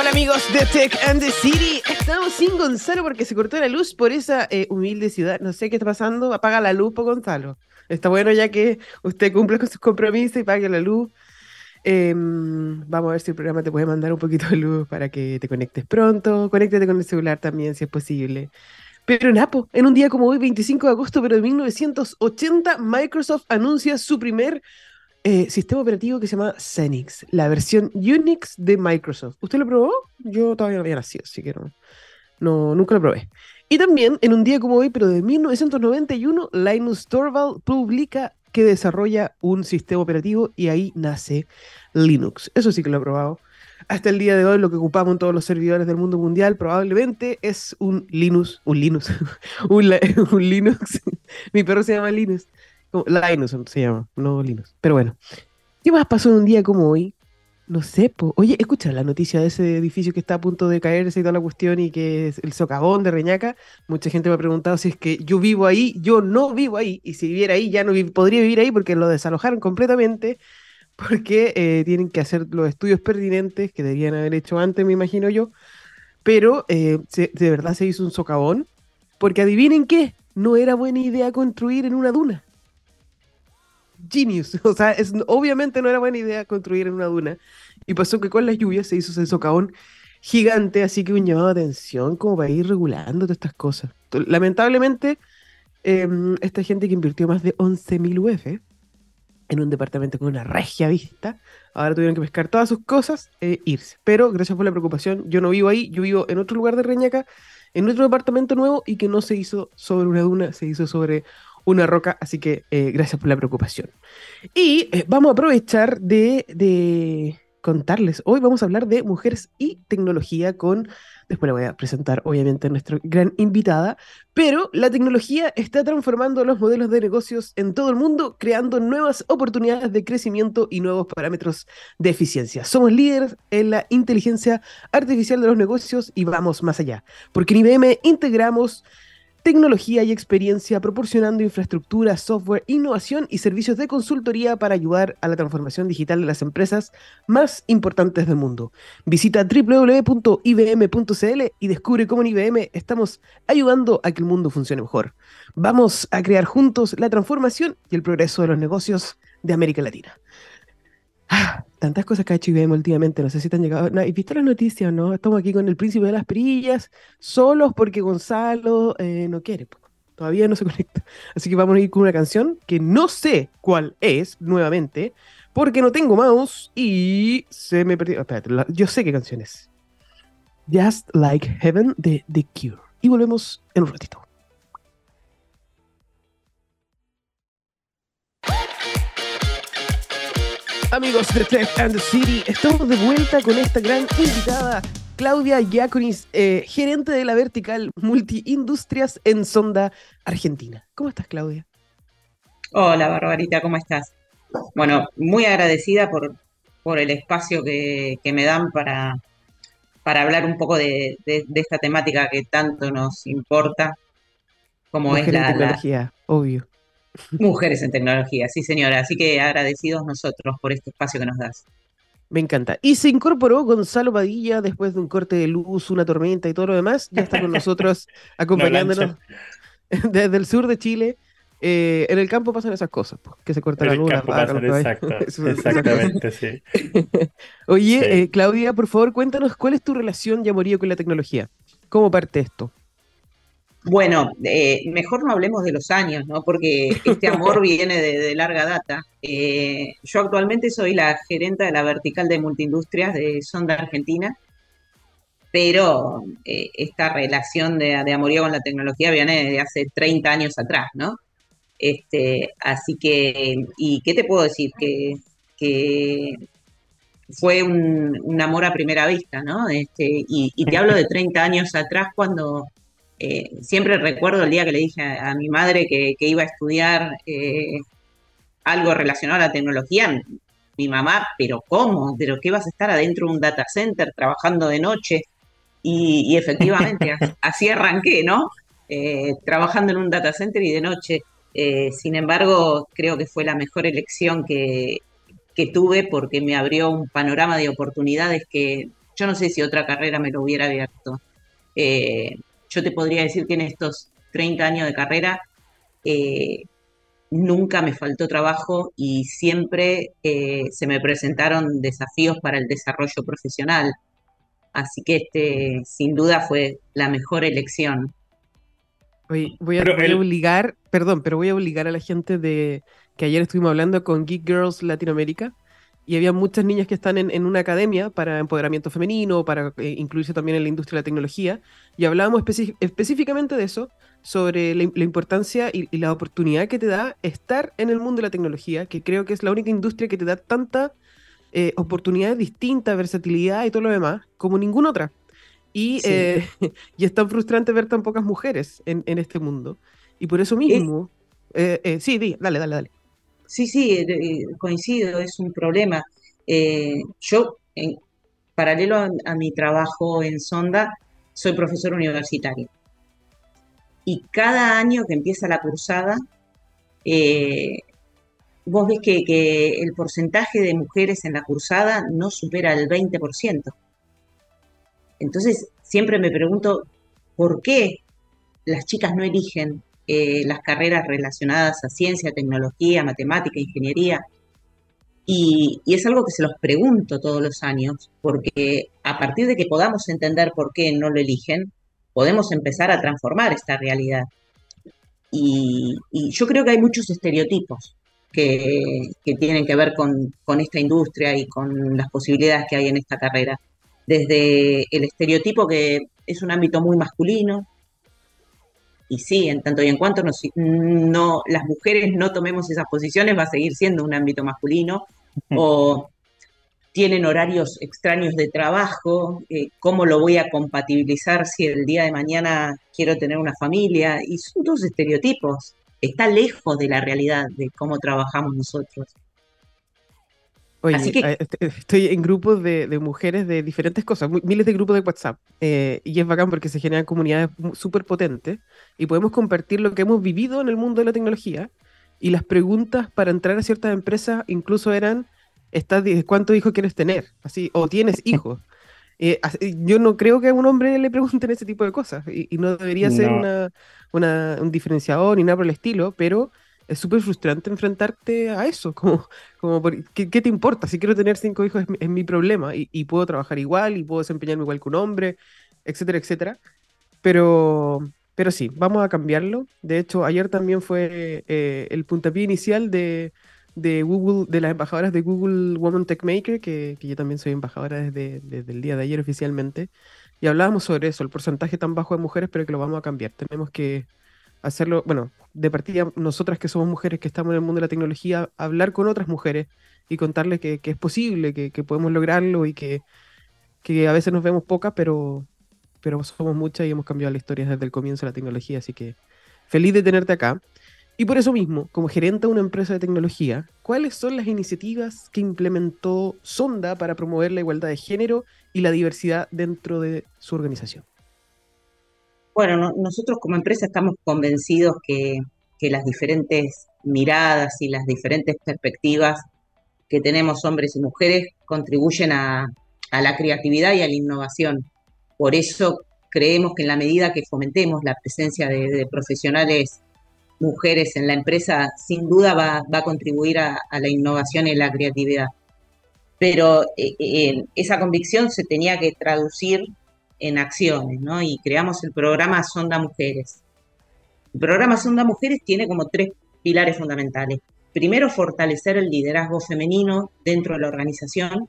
[0.00, 1.82] Hola amigos de Tech and the City.
[1.86, 5.40] Estamos sin Gonzalo porque se cortó la luz por esa eh, humilde ciudad.
[5.40, 6.32] No sé qué está pasando.
[6.32, 7.58] Apaga la luz por Gonzalo.
[7.90, 11.12] Está bueno ya que usted cumple con sus compromisos y pague la luz.
[11.84, 15.10] Em, vamos a ver si el programa te puede mandar un poquito de luz para
[15.10, 16.48] que te conectes pronto.
[16.48, 18.48] Conéctate con el celular también si es posible.
[19.04, 23.98] Pero Napo, en un día como hoy, 25 de agosto pero de 1980, Microsoft anuncia
[23.98, 24.62] su primer
[25.24, 29.36] eh, sistema operativo que se llama Xenix, la versión Unix de Microsoft.
[29.40, 29.92] ¿Usted lo probó?
[30.18, 31.70] Yo todavía no había nacido, así que no,
[32.40, 33.28] no, nunca lo probé.
[33.68, 39.36] Y también, en un día como hoy, pero de 1991, Linus Torvald publica que desarrolla
[39.40, 41.46] un sistema operativo y ahí nace
[41.92, 42.50] Linux.
[42.54, 43.38] Eso sí que lo he probado.
[43.88, 46.56] Hasta el día de hoy lo que ocupamos en todos los servidores del mundo mundial
[46.56, 49.10] probablemente es un Linux, un Linux,
[49.68, 49.88] un,
[50.40, 51.00] Linux.
[51.52, 52.46] Mi perro se llama Linux.
[52.92, 54.74] Linus se llama, no Linux.
[54.80, 55.16] Pero bueno,
[55.82, 57.14] ¿qué más pasó en un día como hoy?
[57.70, 61.20] No sé, oye, escucha la noticia de ese edificio que está a punto de caerse
[61.20, 63.54] y toda la cuestión y que es el socavón de Reñaca.
[63.86, 65.94] Mucha gente me ha preguntado si es que yo vivo ahí.
[66.00, 67.00] Yo no vivo ahí.
[67.04, 70.40] Y si viviera ahí, ya no podría vivir ahí porque lo desalojaron completamente.
[70.96, 75.30] Porque eh, tienen que hacer los estudios pertinentes que deberían haber hecho antes, me imagino
[75.30, 75.52] yo.
[76.24, 78.66] Pero eh, de verdad se hizo un socavón.
[79.18, 82.42] Porque adivinen qué, no era buena idea construir en una duna
[84.08, 84.58] genius.
[84.64, 87.38] O sea, obviamente no era buena idea construir en una duna.
[87.86, 89.72] Y pasó que con las lluvias se hizo ese socavón
[90.20, 93.90] gigante, así que un llamado de atención como para ir regulando todas estas cosas.
[94.12, 95.18] Lamentablemente,
[95.82, 98.60] em, esta gente que invirtió más de 11.000 UF
[99.48, 101.40] en un departamento con una regia vista,
[101.74, 103.96] ahora tuvieron que pescar todas sus cosas e irse.
[104.04, 106.84] Pero gracias por la preocupación, yo no vivo ahí, yo vivo en otro lugar de
[106.84, 107.26] Reñaca,
[107.74, 111.24] en otro departamento nuevo y que no se hizo sobre una duna, se hizo sobre
[111.64, 113.90] una roca, así que eh, gracias por la preocupación.
[114.54, 120.56] Y eh, vamos a aprovechar de, contarles, hoy vamos a hablar de mujeres y tecnología
[120.56, 120.88] con,
[121.28, 123.98] después le voy a presentar obviamente a nuestra gran invitada,
[124.32, 129.26] pero la tecnología está transformando los modelos de negocios en todo el mundo, creando nuevas
[129.28, 131.66] oportunidades de crecimiento y nuevos parámetros
[131.98, 132.64] de eficiencia.
[132.64, 137.60] Somos líderes en la inteligencia artificial de los negocios y vamos más allá, porque en
[137.60, 138.84] IBM integramos
[139.42, 145.36] tecnología y experiencia proporcionando infraestructura, software, innovación y servicios de consultoría para ayudar a la
[145.36, 146.92] transformación digital de las empresas
[147.26, 148.72] más importantes del mundo.
[149.04, 155.14] Visita www.ibm.cl y descubre cómo en IBM estamos ayudando a que el mundo funcione mejor.
[155.54, 160.18] Vamos a crear juntos la transformación y el progreso de los negocios de América Latina.
[161.80, 163.90] Ah, tantas cosas que ha hecho IBM últimamente, no sé si te han llegado.
[163.90, 165.14] No, ¿Y visto las noticias, no?
[165.14, 169.66] Estamos aquí con el príncipe de las perillas, solos porque Gonzalo eh, no quiere.
[170.14, 171.04] Todavía no se conecta.
[171.34, 175.14] Así que vamos a ir con una canción que no sé cuál es, nuevamente,
[175.52, 178.20] porque no tengo mouse y se me perdió.
[178.20, 179.70] Espérate, yo sé qué canción es.
[180.70, 182.82] Just Like Heaven de The Cure.
[183.00, 184.29] Y volvemos en un ratito.
[190.92, 194.82] Amigos de Tech and the City, estamos de vuelta con esta gran invitada,
[195.14, 199.92] Claudia Yaconis, eh, gerente de la vertical Multiindustrias en Sonda,
[200.24, 200.88] Argentina.
[200.96, 201.64] ¿Cómo estás, Claudia?
[202.72, 204.14] Hola, Barbarita, ¿cómo estás?
[204.74, 206.34] Bueno, muy agradecida por,
[206.82, 209.14] por el espacio que, me dan para,
[210.02, 211.18] para hablar un poco de,
[211.54, 213.94] esta temática que tanto nos importa,
[214.90, 216.69] como es la tecnología, obvio.
[217.32, 219.00] Mujeres en tecnología, sí señora.
[219.00, 221.64] Así que agradecidos nosotros por este espacio que nos das.
[222.28, 222.78] Me encanta.
[222.80, 226.68] Y se incorporó Gonzalo Padilla después de un corte de luz, una tormenta y todo
[226.68, 227.08] lo demás.
[227.10, 228.06] Ya está con nosotros
[228.38, 229.16] acompañándonos
[230.10, 231.18] desde el sur de Chile.
[231.62, 234.10] Eh, en el campo pasan esas cosas, que se corta la luz.
[235.46, 236.62] exactamente, sí.
[237.66, 241.50] Oye, eh, Claudia, por favor, cuéntanos cuál es tu relación ya amorío con la tecnología.
[241.90, 242.70] ¿Cómo parte esto?
[243.84, 246.42] Bueno, eh, mejor no hablemos de los años, ¿no?
[246.42, 249.02] Porque este amor viene de, larga data.
[249.22, 254.36] Eh, yo actualmente soy la gerenta de la vertical de multiindustrias de Sonda Argentina,
[255.50, 260.58] pero eh, esta relación de, de, amorío con la tecnología viene de hace 30 años
[260.58, 261.16] atrás, ¿no?
[261.78, 264.70] Este, así que, ¿y qué te puedo decir?
[264.78, 265.16] Que,
[267.38, 269.68] fue un, amor a primera vista, ¿no?
[269.68, 272.66] Este, y, y te hablo de 30 años atrás cuando
[273.20, 277.18] eh, siempre recuerdo el día que le dije a, mi madre que, iba a estudiar
[277.26, 277.80] eh,
[278.64, 280.20] algo relacionado a la tecnología.
[280.78, 282.16] Mi mamá, pero ¿cómo?
[282.18, 285.22] ¿Pero qué vas a estar adentro de un data center trabajando de noche?
[285.82, 288.50] Y, efectivamente, así arranqué, ¿no?
[288.88, 291.20] Eh, trabajando en un data center y de noche.
[291.92, 294.98] sin embargo, creo que fue la mejor elección que,
[295.54, 299.84] que tuve porque me abrió un panorama de oportunidades que yo no sé si otra
[299.84, 301.20] carrera me lo hubiera abierto.
[301.76, 302.38] Eh,
[302.70, 305.42] yo te podría decir que en estos 30 años de carrera
[306.04, 306.62] eh,
[307.30, 313.92] nunca me faltó trabajo y siempre eh, se me presentaron desafíos para el desarrollo profesional.
[314.72, 318.14] Así que este, sin duda fue la mejor elección.
[319.28, 319.82] voy, a,
[320.16, 322.82] obligar, perdón, pero voy a obligar a la gente de
[323.16, 325.52] que ayer estuvimos hablando con Geek Girls Latinoamérica
[326.10, 330.34] y había muchas niñas que están en, una academia para empoderamiento femenino, para eh, incluirse
[330.34, 331.60] también en la industria de la tecnología,
[331.96, 332.42] y hablábamos
[332.80, 333.90] específicamente de eso,
[334.20, 338.30] sobre la, importancia y, la oportunidad que te da estar en el mundo de la
[338.30, 340.94] tecnología, que creo que es la única industria que te da tanta
[341.52, 345.12] eh, oportunidades distintas, versatilidad y todo lo demás, como ninguna otra.
[345.72, 346.44] Y, eh,
[346.96, 349.78] y es tan frustrante ver tan pocas mujeres en, este mundo.
[350.18, 351.08] Y por eso mismo...
[351.54, 352.90] Eh, sí, dale, dale, dale.
[353.50, 354.06] Sí, sí,
[354.58, 356.02] coincido, es un problema.
[357.20, 357.96] yo, en
[358.54, 360.94] paralelo a mi trabajo en Sonda,
[361.32, 362.68] soy profesor universitario
[364.04, 366.16] y cada año que empieza la cursada,
[367.04, 367.78] eh,
[368.64, 373.72] vos ves que, el porcentaje de mujeres en la cursada no supera el 20%.
[375.18, 376.84] Entonces, siempre me pregunto,
[377.36, 377.98] ¿por qué
[378.64, 384.20] las chicas no eligen eh, las carreras relacionadas a ciencia, tecnología, matemática, ingeniería?
[385.26, 389.56] Y, y, es algo que se los pregunto todos los años, porque a partir de
[389.56, 391.72] que podamos entender por qué no lo eligen,
[392.12, 394.24] podemos empezar a transformar esta realidad.
[395.30, 395.96] Y,
[396.30, 397.94] yo creo que hay muchos estereotipos
[398.32, 403.16] que, tienen que ver con, esta industria y con las posibilidades que hay en esta
[403.16, 403.58] carrera.
[404.06, 407.66] Desde el estereotipo que es un ámbito muy masculino,
[409.10, 410.22] y sí, en tanto y en cuanto
[410.54, 415.04] no, las mujeres no tomemos esas posiciones, va a seguir siendo un ámbito masculino,
[415.54, 416.08] o
[416.92, 422.12] tienen horarios extraños de trabajo, eh, cómo lo voy a compatibilizar si el día de
[422.12, 425.74] mañana quiero tener una familia, y son dos estereotipos.
[426.00, 429.08] Está lejos de la realidad de cómo trabajamos nosotros.
[430.82, 435.38] Oye, eh, estoy en grupos de, mujeres de diferentes cosas, miles de grupos de WhatsApp,
[435.60, 438.58] eh, y es bacán porque se generan comunidades súper potentes
[438.96, 441.70] y podemos compartir lo que hemos vivido en el mundo de la tecnología.
[442.18, 445.26] Y las preguntas para entrar a ciertas empresas incluso eran,
[445.70, 447.26] estás, ¿cuántos hijos quieres tener?
[447.42, 448.60] Así, o tienes hijos.
[449.18, 449.38] Eh,
[449.84, 452.78] yo no creo que a un hombre le pregunten ese tipo de cosas y, no
[452.78, 453.30] debería ser
[454.12, 456.52] una, un diferenciador ni nada por el estilo, pero
[456.90, 459.28] es súper frustrante enfrentarte a eso, como,
[459.60, 459.80] como
[460.12, 460.86] ¿qué, te importa?
[460.88, 464.64] Si quiero tener cinco hijos es, mi problema y, puedo trabajar igual y puedo desempeñarme
[464.64, 465.36] igual que un hombre,
[465.84, 466.58] etcétera, etcétera.
[467.22, 468.00] Pero,
[468.34, 469.66] pero sí, vamos a cambiarlo.
[469.82, 473.32] De hecho, ayer también fue eh, el puntapié inicial de,
[473.74, 478.10] de Google, de las embajadoras de Google Woman Tech Maker, que, yo también soy embajadora
[478.10, 478.42] desde,
[478.72, 479.90] el día de ayer oficialmente,
[480.40, 483.02] y hablábamos sobre eso, el porcentaje tan bajo de mujeres, pero que lo vamos a
[483.02, 483.32] cambiar.
[483.32, 484.06] Tenemos que
[484.62, 487.88] hacerlo, bueno, de partida, nosotras que somos mujeres que estamos en el mundo de la
[487.88, 489.68] tecnología, hablar con otras mujeres
[490.08, 493.02] y contarles que, es posible, que, podemos lograrlo y que,
[493.82, 495.46] que a veces nos vemos pocas, pero,
[496.00, 498.92] pero somos muchas y hemos cambiado la historia desde el comienzo de la tecnología, así
[498.92, 499.16] que
[499.66, 500.60] feliz de tenerte acá.
[501.16, 505.28] Y por eso mismo, como gerente de una empresa de tecnología, ¿cuáles son las iniciativas
[505.30, 510.54] que implementó Sonda para promover la igualdad de género y la diversidad dentro de su
[510.54, 511.04] organización?
[512.60, 515.38] Bueno, nosotros como empresa estamos convencidos que,
[515.88, 519.40] las diferentes miradas y las diferentes perspectivas
[520.10, 522.66] que tenemos hombres y mujeres contribuyen a,
[523.12, 524.84] la creatividad y a la innovación.
[525.38, 526.00] Por eso
[526.30, 530.02] creemos que en la medida que fomentemos la presencia de profesionales
[530.58, 535.46] mujeres en la empresa, sin duda va, a contribuir a, la innovación y la creatividad.
[536.38, 539.80] Pero eh, eh, esa convicción se tenía que traducir
[540.40, 541.40] en acciones, ¿no?
[541.42, 543.62] Y creamos el programa Sonda Mujeres.
[544.52, 546.30] El programa Sonda Mujeres tiene como tres
[546.62, 547.60] pilares fundamentales.
[547.92, 551.68] Primero, fortalecer el liderazgo femenino dentro de la organización.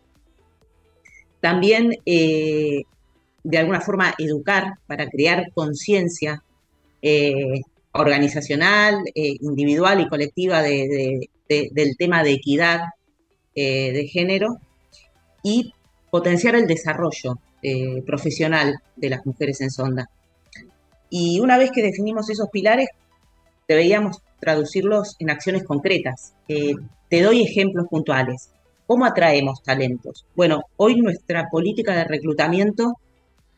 [1.40, 2.84] También, eh,
[3.44, 6.44] de alguna forma, educar para crear conciencia
[7.94, 12.82] organizacional, eh, individual y colectiva del tema de equidad
[13.54, 14.60] eh, de género
[15.44, 15.74] y
[16.10, 20.10] potenciar el desarrollo eh, profesional de las mujeres en sonda.
[21.10, 22.88] Y una vez que definimos esos pilares,
[23.68, 26.34] deberíamos traducirlos en acciones concretas.
[26.48, 28.52] te doy ejemplos puntuales.
[28.88, 30.26] ¿Cómo atraemos talentos?
[30.36, 32.94] Bueno, hoy nuestra política de reclutamiento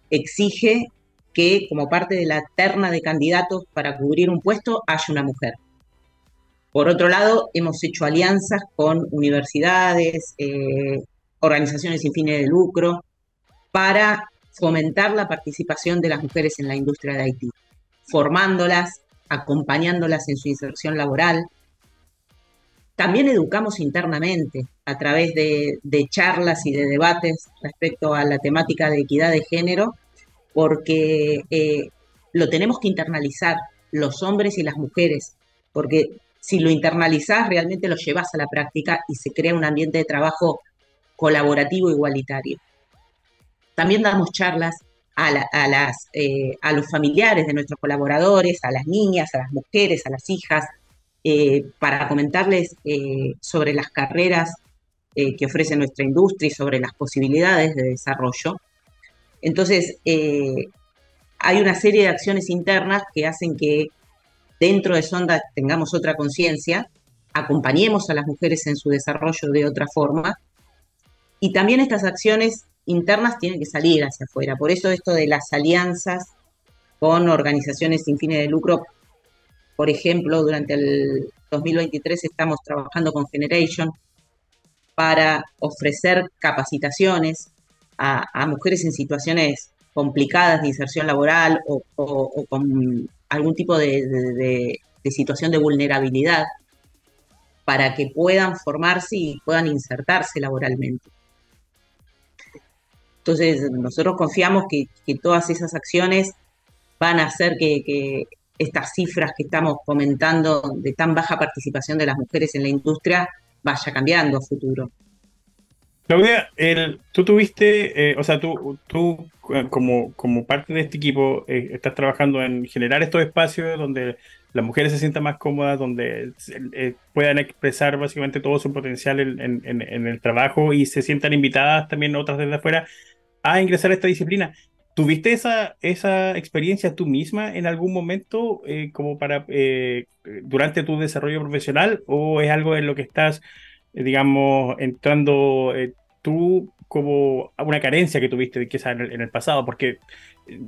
[0.09, 0.85] exige
[1.33, 5.53] que como parte de la terna de candidatos para cubrir un puesto haya una mujer.
[6.71, 10.99] Por otro lado, hemos hecho alianzas con universidades, eh,
[11.39, 13.03] organizaciones sin fines de lucro,
[13.73, 17.49] para fomentar la participación de las mujeres en la industria de Haití,
[18.03, 21.47] formándolas, acompañándolas en su inserción laboral.
[22.95, 28.99] También educamos internamente a través de, charlas y de debates respecto a la temática de
[28.99, 29.95] equidad de género,
[30.53, 31.89] porque eh,
[32.31, 33.57] lo tenemos que internalizar
[33.91, 35.33] los hombres y las mujeres,
[35.71, 39.97] porque si lo internalizás realmente lo llevas a la práctica y se crea un ambiente
[39.97, 40.59] de trabajo
[41.15, 42.59] colaborativo igualitario.
[43.75, 44.75] También damos charlas
[45.15, 50.05] a, las, eh, a los familiares de nuestros colaboradores, a las niñas, a las mujeres,
[50.05, 50.65] a las hijas,
[51.23, 54.55] eh, para comentarles eh, sobre las carreras
[55.15, 58.59] que ofrece nuestra industria y sobre las posibilidades de desarrollo.
[59.43, 63.89] Entonces, hay una serie de acciones internas que hacen que
[64.59, 66.89] dentro de Sonda tengamos otra conciencia,
[67.31, 70.39] acompañemos a las mujeres en su desarrollo de otra forma.
[71.39, 74.55] Y también estas acciones internas tienen que salir hacia afuera.
[74.55, 76.25] Por eso esto de las alianzas
[76.99, 78.83] con organizaciones sin fines de lucro,
[79.75, 83.91] por ejemplo, durante el 2023 estamos trabajando con Generation
[84.95, 87.49] para ofrecer capacitaciones
[87.97, 95.57] a, mujeres en situaciones complicadas de inserción laboral o, con algún tipo de situación de
[95.57, 96.45] vulnerabilidad
[97.65, 101.09] para que puedan formarse y puedan insertarse laboralmente.
[103.25, 106.33] Entonces, nosotros confiamos que, todas esas acciones
[106.99, 108.25] van a hacer que,
[108.57, 113.27] estas cifras que estamos comentando de tan baja participación de las mujeres en la industria
[113.63, 114.91] vaya cambiando a futuro.
[116.05, 116.49] Claudia,
[117.13, 121.69] tú tuviste, eh, o sea, tú, tú eh, como, como parte de este equipo eh,
[121.71, 124.17] estás trabajando en generar estos espacios donde
[124.51, 126.33] las mujeres se sientan más cómodas, donde
[127.13, 132.15] puedan expresar básicamente todo su potencial en, en, el trabajo y se sientan invitadas también
[132.15, 132.85] otras desde afuera
[133.43, 134.53] a ingresar a esta disciplina.
[134.95, 140.05] ¿Tuviste esa, esa experiencia tú misma en algún momento eh, como para eh,
[140.43, 143.41] durante tu desarrollo profesional o es algo en lo que estás,
[143.93, 145.73] eh, digamos, entrando
[146.21, 149.65] tú como una carencia que tuviste quizás en el, en el pasado?
[149.65, 149.97] Porque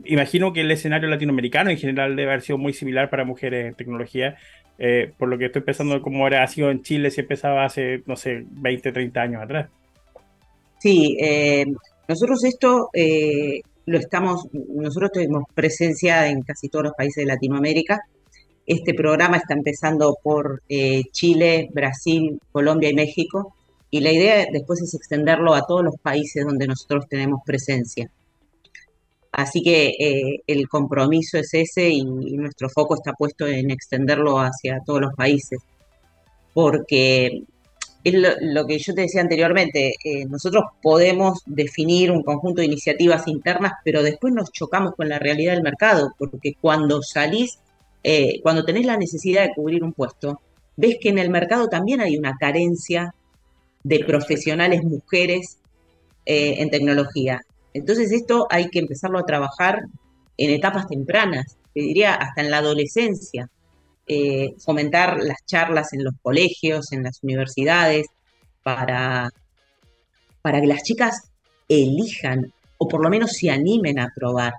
[0.05, 3.75] imagino que el escenario latinoamericano en general debe haber sido muy similar para mujeres en
[3.75, 4.38] tecnología.
[5.20, 8.15] por lo que estoy pensando como ahora ha sido en Chile si empezaba hace, no
[8.15, 9.70] sé, 20, 30 años atrás.
[10.79, 11.15] Sí,
[12.07, 18.01] nosotros esto eh, lo estamos, nosotros tenemos presencia en casi todos los países de Latinoamérica.
[18.65, 23.53] Este programa está empezando por eh, Chile, Brasil, Colombia y México.
[23.91, 28.09] Y la idea después es extenderlo a todos los países donde nosotros tenemos presencia.
[29.31, 34.79] Así que eh, el compromiso es ese y, nuestro foco está puesto en extenderlo hacia
[34.85, 35.59] todos los países.
[36.53, 37.43] Porque
[38.05, 43.27] es lo, que yo te decía anteriormente, eh, nosotros podemos definir un conjunto de iniciativas
[43.27, 47.57] internas, pero después nos chocamos con la realidad del mercado, porque cuando salís,
[48.03, 50.39] eh, cuando tenés la necesidad de cubrir un puesto,
[50.77, 53.15] ves que en el mercado también hay una carencia
[53.83, 55.57] de profesionales mujeres
[56.27, 57.41] eh, en tecnología.
[57.74, 59.81] Entonces esto hay que empezarlo a trabajar
[60.38, 63.50] en etapas tempranas, te diría hasta en la adolescencia.
[64.07, 68.05] Eh, fomentar las charlas en los colegios, en las universidades,
[68.62, 69.29] para,
[70.41, 71.31] para que las chicas
[71.67, 74.53] elijan o por lo menos se animen a probar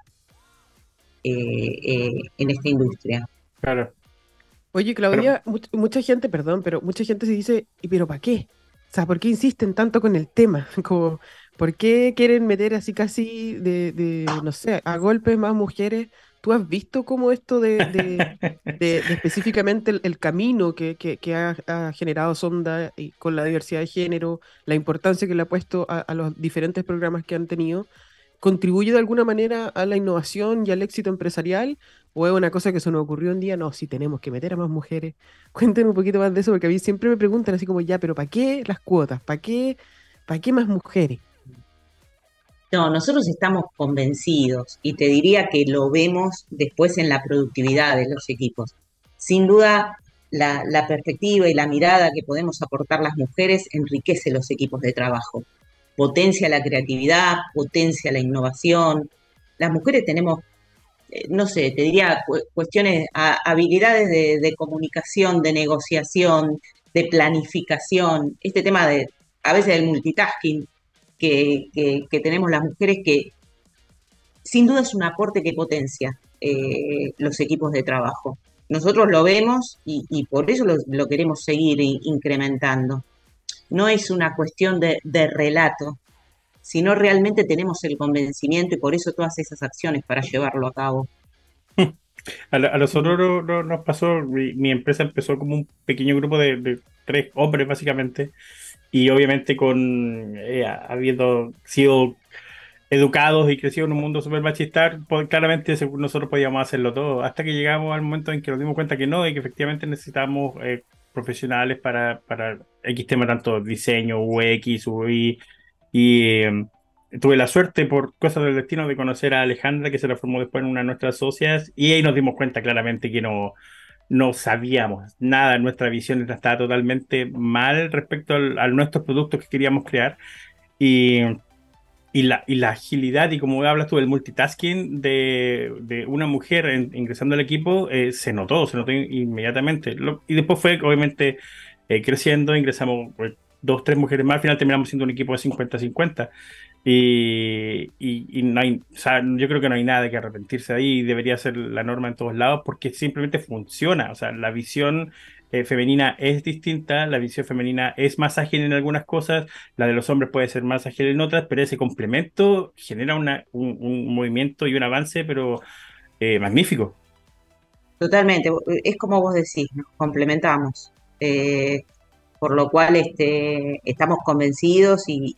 [1.23, 3.29] eh, eh, en esta industria.
[3.61, 3.93] Claro.
[4.73, 8.49] Oye, Claudia, mucha gente, perdón, pero mucha gente se dice, ¿y pero para qué?
[8.91, 10.69] O sea, ¿por qué insisten tanto con el tema?
[10.83, 11.21] Como,
[11.57, 16.09] ¿Por qué quieren meter así casi de, de, no sé, a golpes más mujeres
[16.47, 18.39] ¿Tú has visto cómo esto de,
[19.11, 20.97] específicamente el, camino que,
[21.35, 25.87] ha, generado Sonda y con la diversidad de género, la importancia que le ha puesto
[25.89, 27.89] a, los diferentes programas que han tenido,
[28.39, 31.79] contribuye de alguna manera a la innovación y al éxito empresarial?
[32.15, 33.57] ¿O es una cosa que se nos ocurrió un día?
[33.57, 35.17] No, sí tenemos que meter a más mujeres.
[35.51, 37.99] Cuéntenme un poquito más de eso, porque a mí siempre me preguntan así como, ya,
[37.99, 39.21] pero ¿para qué las cuotas?
[39.21, 39.77] ¿Para qué,
[40.29, 41.19] para qué más mujeres?
[42.73, 48.09] No, nosotros estamos convencidos y te diría que lo vemos después en la productividad de
[48.09, 48.75] los equipos.
[49.17, 49.97] Sin duda,
[50.31, 55.45] la, perspectiva y la mirada que podemos aportar las mujeres enriquece los equipos de trabajo,
[55.97, 59.09] potencia la creatividad, potencia la innovación.
[59.59, 60.41] Las mujeres tenemos,
[61.11, 66.61] eh, no sé, te diría cuestiones, habilidades de, de comunicación, de negociación,
[66.93, 69.09] de planificación, este tema de,
[69.43, 70.67] a veces del multitasking,
[71.19, 71.71] que,
[72.23, 73.33] tenemos las mujeres que
[74.43, 78.39] sin duda es un aporte que potencia eh, los equipos de trabajo.
[78.69, 83.05] Nosotros lo vemos y, por eso lo, queremos seguir incrementando.
[83.71, 84.99] No es una cuestión de,
[85.33, 85.99] relato,
[86.63, 91.09] sino realmente tenemos el convencimiento y por eso todas esas acciones para llevarlo a cabo.
[92.51, 98.33] A, nosotros nos pasó, mi, empresa empezó como un pequeño grupo de, tres hombres básicamente,
[98.97, 102.17] y obviamente con eh, habiendo sido
[102.89, 107.45] educados y crecido en un mundo súper machista, pues, claramente nosotros podíamos hacerlo todo, hasta
[107.45, 110.55] que llegamos al momento en que nos dimos cuenta que no, y que efectivamente necesitamos
[110.63, 115.41] eh, profesionales para, para X tema, tanto diseño, UX, UI,
[115.93, 116.69] y em,
[117.21, 120.65] tuve la suerte por cosas del destino de conocer a Alejandra, que se transformó después
[120.65, 123.53] en una de nuestras socias, y ahí nos dimos cuenta claramente que no,
[124.09, 130.17] no sabíamos nada, nuestra visión estaba totalmente mal respecto a nuestros productos que queríamos crear.
[130.79, 131.23] Y,
[132.13, 136.91] y, la, y la agilidad y como hablas tú del multitasking de, de una mujer
[136.95, 139.97] ingresando al equipo, eh, se notó, se notó inmediatamente.
[140.27, 141.39] y después fue obviamente
[141.89, 145.39] eh, creciendo, ingresamos pues, dos, tres mujeres más, al final terminamos siendo un equipo de
[145.39, 146.31] 50-50.
[146.89, 151.03] Y, y, no hay, o sea, yo creo que no hay nada que arrepentirse ahí,
[151.03, 155.11] debería ser la norma en todos lados porque simplemente funciona, o sea, la visión
[155.51, 159.95] eh, femenina es distinta, la visión femenina es más ágil en algunas cosas, la de
[159.95, 164.69] los hombres puede ser más ágil en otras, pero ese complemento genera una, un, movimiento
[164.69, 165.61] y un avance, pero
[166.21, 166.95] eh, magnífico.
[167.99, 168.49] Totalmente,
[168.85, 169.67] es como vos decís,
[169.97, 170.93] complementamos.
[171.19, 171.83] Eh,
[172.39, 175.35] por lo cual este, estamos convencidos y,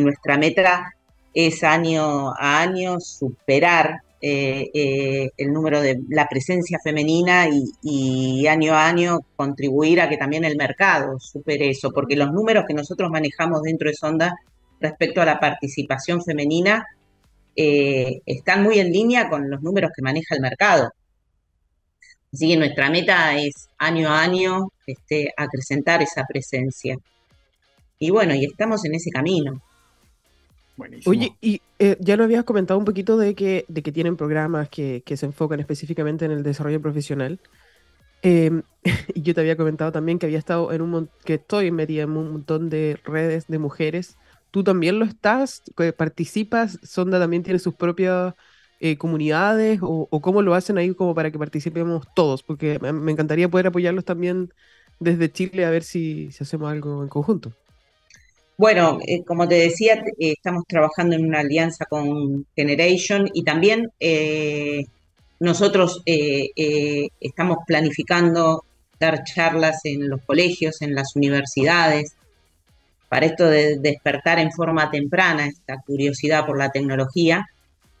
[0.00, 0.94] nuestra meta
[1.34, 7.46] es año a año superar eh, eh, el número de la presencia femenina
[7.82, 12.64] y, año a año contribuir a que también el mercado supere eso, porque los números
[12.66, 14.34] que nosotros manejamos dentro de Sonda
[14.80, 16.86] respecto a la participación femenina
[17.56, 20.92] eh, están muy en línea con los números que maneja el mercado.
[22.32, 26.96] Así que nuestra meta es año a año este, acrecentar esa presencia.
[27.98, 29.60] Y bueno, y estamos en ese camino.
[31.06, 34.68] Oye, y eh, ya nos habías comentado un poquito de que, de que tienen programas
[34.68, 37.40] que, se enfocan específicamente en el desarrollo profesional.
[38.22, 38.62] Em,
[39.14, 42.10] y yo te había comentado también que había estado en un que estoy metida en
[42.10, 44.16] un montón de redes de mujeres.
[44.50, 45.62] ¿Tú también lo estás?
[45.96, 46.78] ¿Participas?
[46.82, 48.34] ¿Sonda también tiene sus propias
[48.80, 53.48] eh, comunidades o, cómo lo hacen ahí como para que participemos todos, porque me encantaría
[53.48, 54.52] poder apoyarlos también
[55.00, 57.52] desde Chile a ver si, hacemos algo en conjunto.
[58.56, 63.90] Bueno, eh, como te decía, eh, estamos trabajando en una alianza con Generation y también
[65.40, 68.64] nosotros estamos planificando
[68.98, 72.14] dar charlas en los colegios, en las universidades,
[73.08, 77.46] para esto de despertar en forma temprana esta curiosidad por la tecnología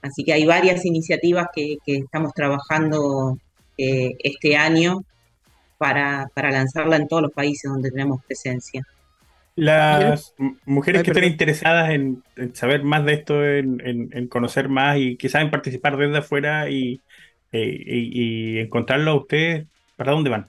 [0.02, 3.38] Así que hay varias iniciativas que, estamos trabajando
[3.76, 5.04] eh, este año
[5.78, 8.84] para, lanzarla en todos los países donde tenemos presencia.
[9.56, 10.34] Las
[10.66, 15.50] mujeres que estén interesadas en, saber más de esto, en, conocer más y que saben
[15.50, 17.00] participar desde afuera y,
[17.52, 20.46] eh, encontrarlo a ustedes, ¿para dónde van?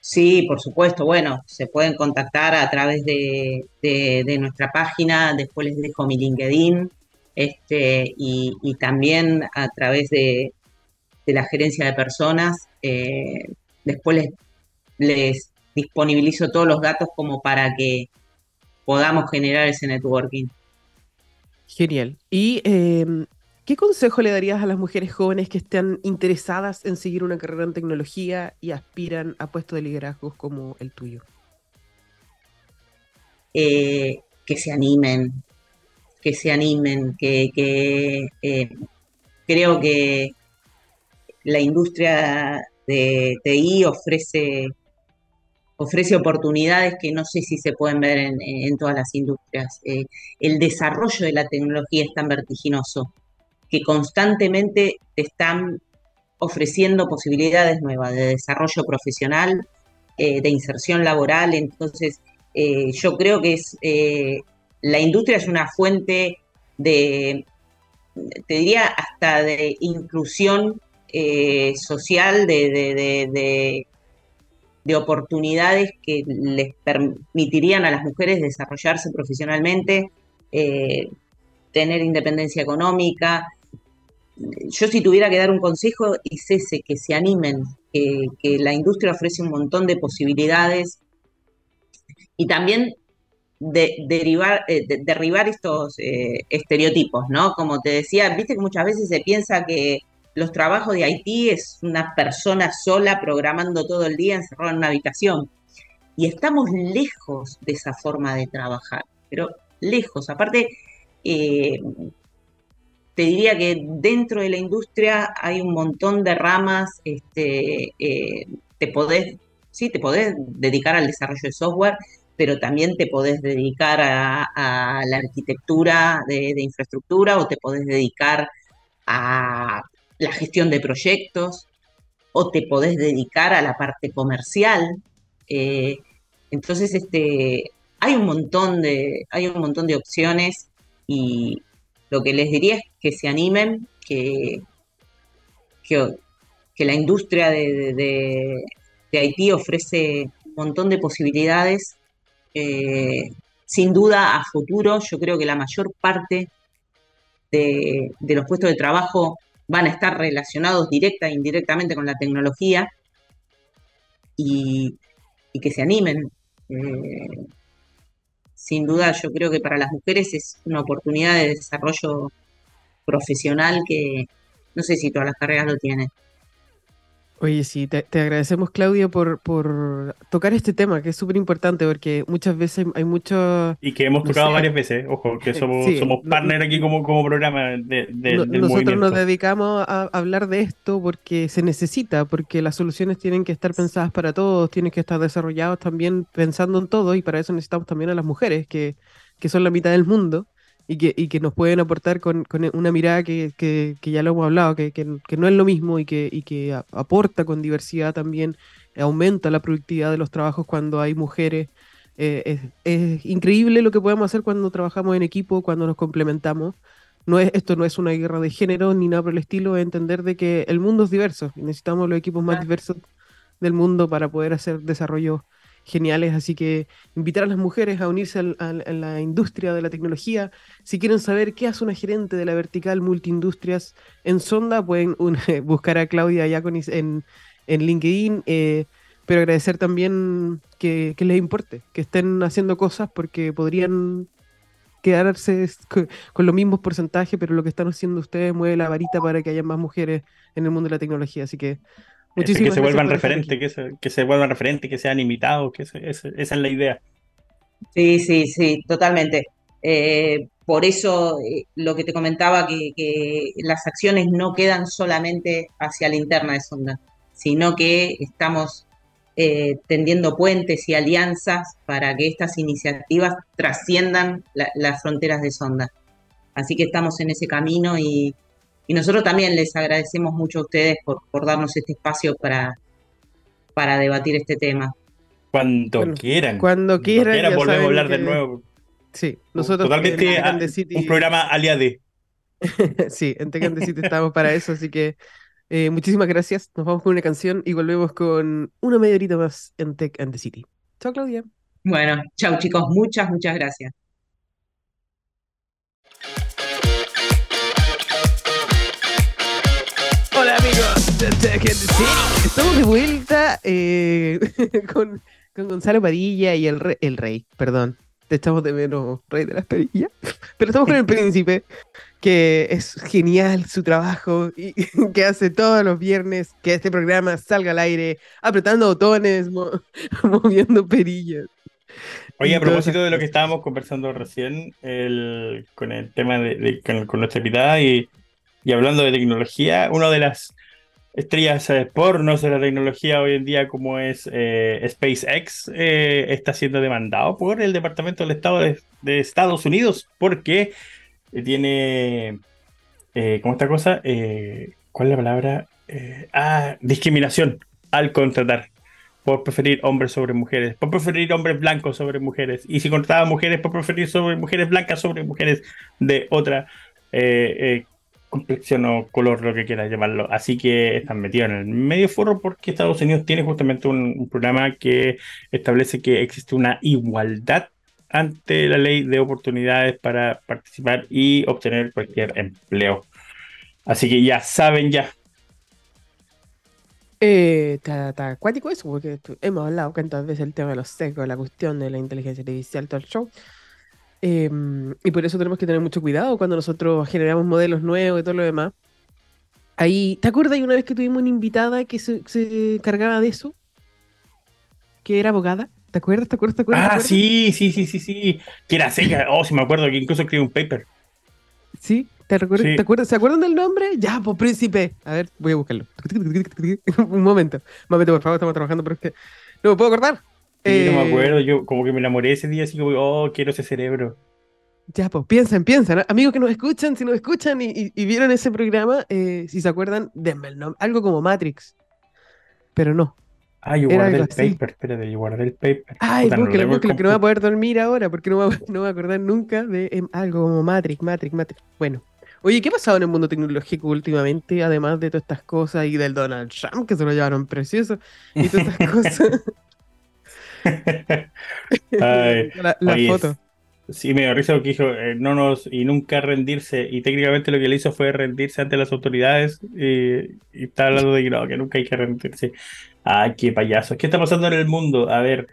[0.00, 1.04] Sí, por supuesto.
[1.04, 5.32] Bueno, se pueden contactar a través de, de nuestra página.
[5.34, 6.90] Después les dejo mi LinkedIn
[7.34, 10.52] este, y, también a través de,
[11.26, 12.56] la gerencia de personas.
[12.82, 13.46] Eh,
[13.84, 14.30] después les,
[15.74, 18.08] disponibilizo todos los datos como para que
[18.84, 20.46] podamos generar ese networking.
[21.66, 22.16] Genial.
[22.30, 23.26] ¿Y em,
[23.64, 27.64] qué consejo le darías a las mujeres jóvenes que estén interesadas en seguir una carrera
[27.64, 31.22] en tecnología y aspiran a puestos de liderazgo como el tuyo?
[33.54, 35.42] Eh, que se animen,
[36.20, 37.50] que se animen, que,
[38.42, 38.68] eh,
[39.46, 40.30] creo que
[41.44, 44.68] la industria de TI ofrece,
[45.76, 49.80] ofrece oportunidades que no sé si se pueden ver en, todas las industrias.
[49.84, 50.04] Eh,
[50.38, 53.12] el desarrollo de la tecnología es tan vertiginoso
[53.68, 55.80] que constantemente te están
[56.38, 59.66] ofreciendo posibilidades nuevas de desarrollo profesional,
[60.18, 61.54] eh, de inserción laboral.
[61.54, 62.20] Entonces,
[62.54, 63.78] yo creo que es
[64.82, 66.38] la industria es una fuente
[66.76, 67.46] de,
[68.46, 73.86] te diría, hasta de inclusión eh, social, de,
[74.94, 80.10] oportunidades que les permitirían a las mujeres desarrollarse profesionalmente,
[80.50, 81.08] eh,
[81.72, 83.48] tener independencia económica.
[84.36, 88.72] Yo si tuviera que dar un consejo es ese, que se animen, que, que la
[88.72, 90.98] industria ofrece un montón de posibilidades
[92.36, 92.94] y también
[93.62, 97.52] de, derivar, eh, derribar estos eh, estereotipos, ¿no?
[97.52, 100.00] Como te decía, viste que muchas veces se piensa que
[100.34, 104.88] los trabajos de Haití es una persona sola programando todo el día encerrada en una
[104.88, 105.50] habitación.
[106.16, 109.48] Y estamos lejos de esa forma de trabajar, pero
[109.80, 110.28] lejos.
[110.30, 110.68] Aparte,
[111.24, 111.78] eh,
[113.14, 118.46] te diría que dentro de la industria hay un montón de ramas, este, eh,
[118.78, 119.36] te podés,
[119.70, 121.96] sí, te podés dedicar al desarrollo de software,
[122.36, 128.48] pero también te podés dedicar a, la arquitectura de, infraestructura o te podés dedicar
[129.06, 129.82] a
[130.22, 131.66] la gestión de proyectos
[132.32, 134.96] o te podés dedicar a la parte comercial.
[135.48, 135.98] Eh,
[136.50, 137.64] entonces, este,
[138.00, 140.68] hay un montón de, hay un montón de opciones
[141.06, 141.62] y,
[142.12, 144.60] lo que les diría es que se animen, que,
[145.82, 148.62] que, la industria de,
[149.14, 151.96] Haití ofrece un montón de posibilidades.
[152.52, 153.30] Eh,
[153.64, 156.50] sin duda, a futuro, yo creo que la mayor parte
[157.50, 159.38] de, los puestos de trabajo
[159.72, 162.88] van a estar relacionados directa e indirectamente con la tecnología
[164.36, 164.98] y,
[165.62, 166.30] que se animen.
[166.68, 167.46] Eh,
[168.54, 172.30] sin duda yo creo que para las mujeres es una oportunidad de desarrollo
[173.06, 174.26] profesional que
[174.74, 176.08] no sé si todas las carreras lo tienen.
[177.42, 182.22] Oye, sí, te, agradecemos, Claudia, por, por tocar este tema, que es súper importante, porque
[182.28, 183.76] muchas veces hay, mucho...
[183.80, 187.70] Y que hemos tocado varias veces, ojo, que somos, somos partner aquí como, como programa
[187.70, 188.06] de,
[188.46, 193.50] Nosotros nos dedicamos a hablar de esto porque se necesita, porque las soluciones tienen que
[193.50, 197.52] estar pensadas para todos, tienen que estar desarrollados también pensando en todo, y para eso
[197.52, 198.94] necesitamos también a las mujeres, que,
[199.40, 200.46] que son la mitad del mundo
[200.88, 204.22] y que, y que nos pueden aportar con, con una mirada que, que, que, ya
[204.22, 204.92] lo hemos hablado, que,
[205.36, 208.56] no es lo mismo y que, y que aporta con diversidad también,
[208.96, 211.68] aumenta la productividad de los trabajos cuando hay mujeres.
[212.18, 216.74] Eh, es, increíble lo que podemos hacer cuando trabajamos en equipo, cuando nos complementamos.
[217.24, 219.82] No es, esto no es una guerra de género ni nada por el estilo, es
[219.82, 222.96] entender de que el mundo es diverso y necesitamos los equipos más diversos
[223.60, 225.44] del mundo para poder hacer desarrollo
[225.84, 230.50] geniales, así que invitar a las mujeres a unirse a la industria de la tecnología.
[230.84, 235.16] Si quieren saber qué hace una gerente de la vertical multiindustrias en Sonda, pueden
[235.64, 237.24] buscar a Claudia Yaconis en,
[237.66, 238.86] en LinkedIn, eh,
[239.26, 244.28] pero agradecer también que, les importe, que estén haciendo cosas porque podrían
[245.02, 249.42] quedarse con, los mismos porcentajes, pero lo que están haciendo ustedes mueve la varita para
[249.42, 250.22] que haya más mujeres
[250.54, 251.78] en el mundo de la tecnología, así que
[252.34, 256.28] que se vuelvan referentes, que se, que se vuelvan referentes, que sean imitados, que esa
[256.36, 257.00] es la idea.
[257.94, 259.46] Sí, sí, sí, totalmente.
[259.82, 266.08] Eh, por eso eh, lo que te comentaba, que, las acciones no quedan solamente hacia
[266.08, 267.00] la interna de Sonda,
[267.32, 268.86] sino que estamos
[269.36, 275.88] eh, tendiendo puentes y alianzas para que estas iniciativas trasciendan las fronteras de Sonda.
[276.54, 278.34] Así que estamos en ese camino y,
[278.86, 282.74] y nosotros también les agradecemos mucho a ustedes por, por darnos este espacio para,
[283.74, 284.92] para debatir este tema.
[285.50, 286.58] Cuando quieran.
[286.58, 287.54] Cuando quieran.
[287.54, 288.62] volvemos a hablar de nuevo.
[289.12, 289.88] Sí, nosotros.
[289.88, 290.42] Totalmente
[290.94, 292.00] un programa aliade.
[293.08, 295.16] sí, en Tech City estamos para eso, así que
[295.68, 296.70] eh, muchísimas gracias.
[296.76, 300.32] Nos vamos con una canción y volvemos con una media horita más en Tech and
[300.32, 300.64] the City.
[301.00, 301.44] Chao, Claudia.
[301.84, 302.84] Bueno, chao, chicos.
[302.88, 303.92] Muchas, muchas gracias.
[310.52, 314.38] Hola amigos de Tech Estamos de vuelta eh,
[314.92, 315.22] con,
[315.56, 317.96] Gonzalo Padilla y el, rey, el rey, perdón.
[318.28, 320.10] Te echamos de menos, rey de las perillas.
[320.58, 321.64] Pero estamos con el príncipe,
[322.20, 324.74] que es genial su trabajo y
[325.14, 329.48] que hace todos los viernes que este programa salga al aire, apretando botones,
[330.22, 331.46] moviendo perillas.
[332.38, 334.74] Oye, a propósito de lo que estábamos conversando recién,
[335.74, 338.06] con el tema de, con, nuestra invitada y
[338.64, 340.54] y hablando de tecnología, una de las
[341.14, 346.54] estrellas eh, pornos de la tecnología hoy en día, como es eh, SpaceX, eh, está
[346.54, 350.72] siendo demandado por el Departamento del Estado de, Estados Unidos porque
[351.44, 352.38] tiene,
[353.42, 354.00] ¿cómo esta cosa?
[354.92, 355.66] ¿Cuál es la palabra?
[356.32, 358.70] ah, discriminación al contratar
[359.24, 363.60] por preferir hombres sobre mujeres, por preferir hombres blancos sobre mujeres, y si contrataba mujeres,
[363.60, 365.62] por preferir sobre mujeres blancas sobre mujeres
[365.98, 366.66] de otra
[367.12, 367.84] eh,
[368.32, 370.26] complexión o color, lo que quieras llamarlo.
[370.32, 374.74] Así que están metidos en el medio foro porque Estados Unidos tiene justamente un, programa
[374.76, 375.18] que
[375.50, 377.68] establece que existe una igualdad
[378.08, 383.04] ante la ley de oportunidades para participar y obtener cualquier empleo.
[383.84, 385.10] Así que ya saben ya.
[387.20, 391.36] Eh, está, acuático eso, porque hemos hablado tantas veces el tema de los sesgos, la
[391.36, 393.30] cuestión de la inteligencia artificial, todo el show.
[394.24, 398.22] Em, y por eso tenemos que tener mucho cuidado cuando nosotros generamos modelos nuevos y
[398.22, 398.72] todo lo demás.
[399.76, 403.28] Ahí, ¿te acuerdas de una vez que tuvimos una invitada que se, se cargaba de
[403.28, 403.52] eso?
[405.02, 405.68] Que era abogada.
[405.90, 406.28] ¿Te acuerdas?
[406.28, 406.56] ¿Te acuerdas?
[406.56, 406.90] ¿Te acuerdas?
[406.92, 408.40] Ah, sí, sí, sí, sí, sí.
[408.68, 409.26] Que era seca.
[409.28, 410.86] Oh, sí me acuerdo que incluso escribió un paper.
[411.80, 412.06] ¿Sí?
[412.28, 413.90] ¿Te, recuerdas, ¿te acuerdas, ¿Se acuerdan del nombre?
[413.98, 414.94] Ya, pues príncipe.
[415.04, 415.84] A ver, voy a buscarlo.
[417.08, 417.56] Un momento.
[417.58, 419.14] Un momento, por favor, estamos trabajando, pero es que
[419.64, 420.22] no me puedo acordar.
[420.64, 423.50] Sí, no me acuerdo, yo como que me enamoré ese día, así como, oh, quiero
[423.50, 424.16] ese cerebro.
[424.88, 426.02] Ya, pues piensen, piensen.
[426.08, 430.10] Amigos que nos escuchan, si nos escuchan y, vieron ese programa, eh, si se acuerdan,
[430.14, 430.76] denme el nombre.
[430.80, 431.76] Algo como Matrix.
[432.74, 433.16] Pero no.
[433.64, 435.96] Ah, yo guardé el paper, espérate, yo guardé el paper.
[436.00, 438.88] Ay, porque no, que no voy a poder dormir ahora, porque no, me, no voy
[438.88, 441.62] a acordar nunca de em, algo como Matrix, Matrix, Matrix.
[441.78, 442.02] Bueno.
[442.44, 444.64] Oye, ¿qué ha pasado en el mundo tecnológico últimamente?
[444.64, 448.00] Además de todas estas cosas y del Donald Trump, que se lo llevaron precioso,
[448.34, 449.42] y todas estas cosas.
[451.90, 453.36] la, foto.
[453.88, 457.58] Sí, me dio risa porque dijo, eh, no nos, y nunca rendirse, y técnicamente lo
[457.58, 461.56] que le hizo fue rendirse ante las autoridades, y, está hablando de que no, que
[461.56, 462.52] nunca hay que rendirse.
[463.04, 463.96] Ay, qué payaso.
[463.96, 465.10] ¿Qué está pasando en el mundo?
[465.10, 465.48] A ver,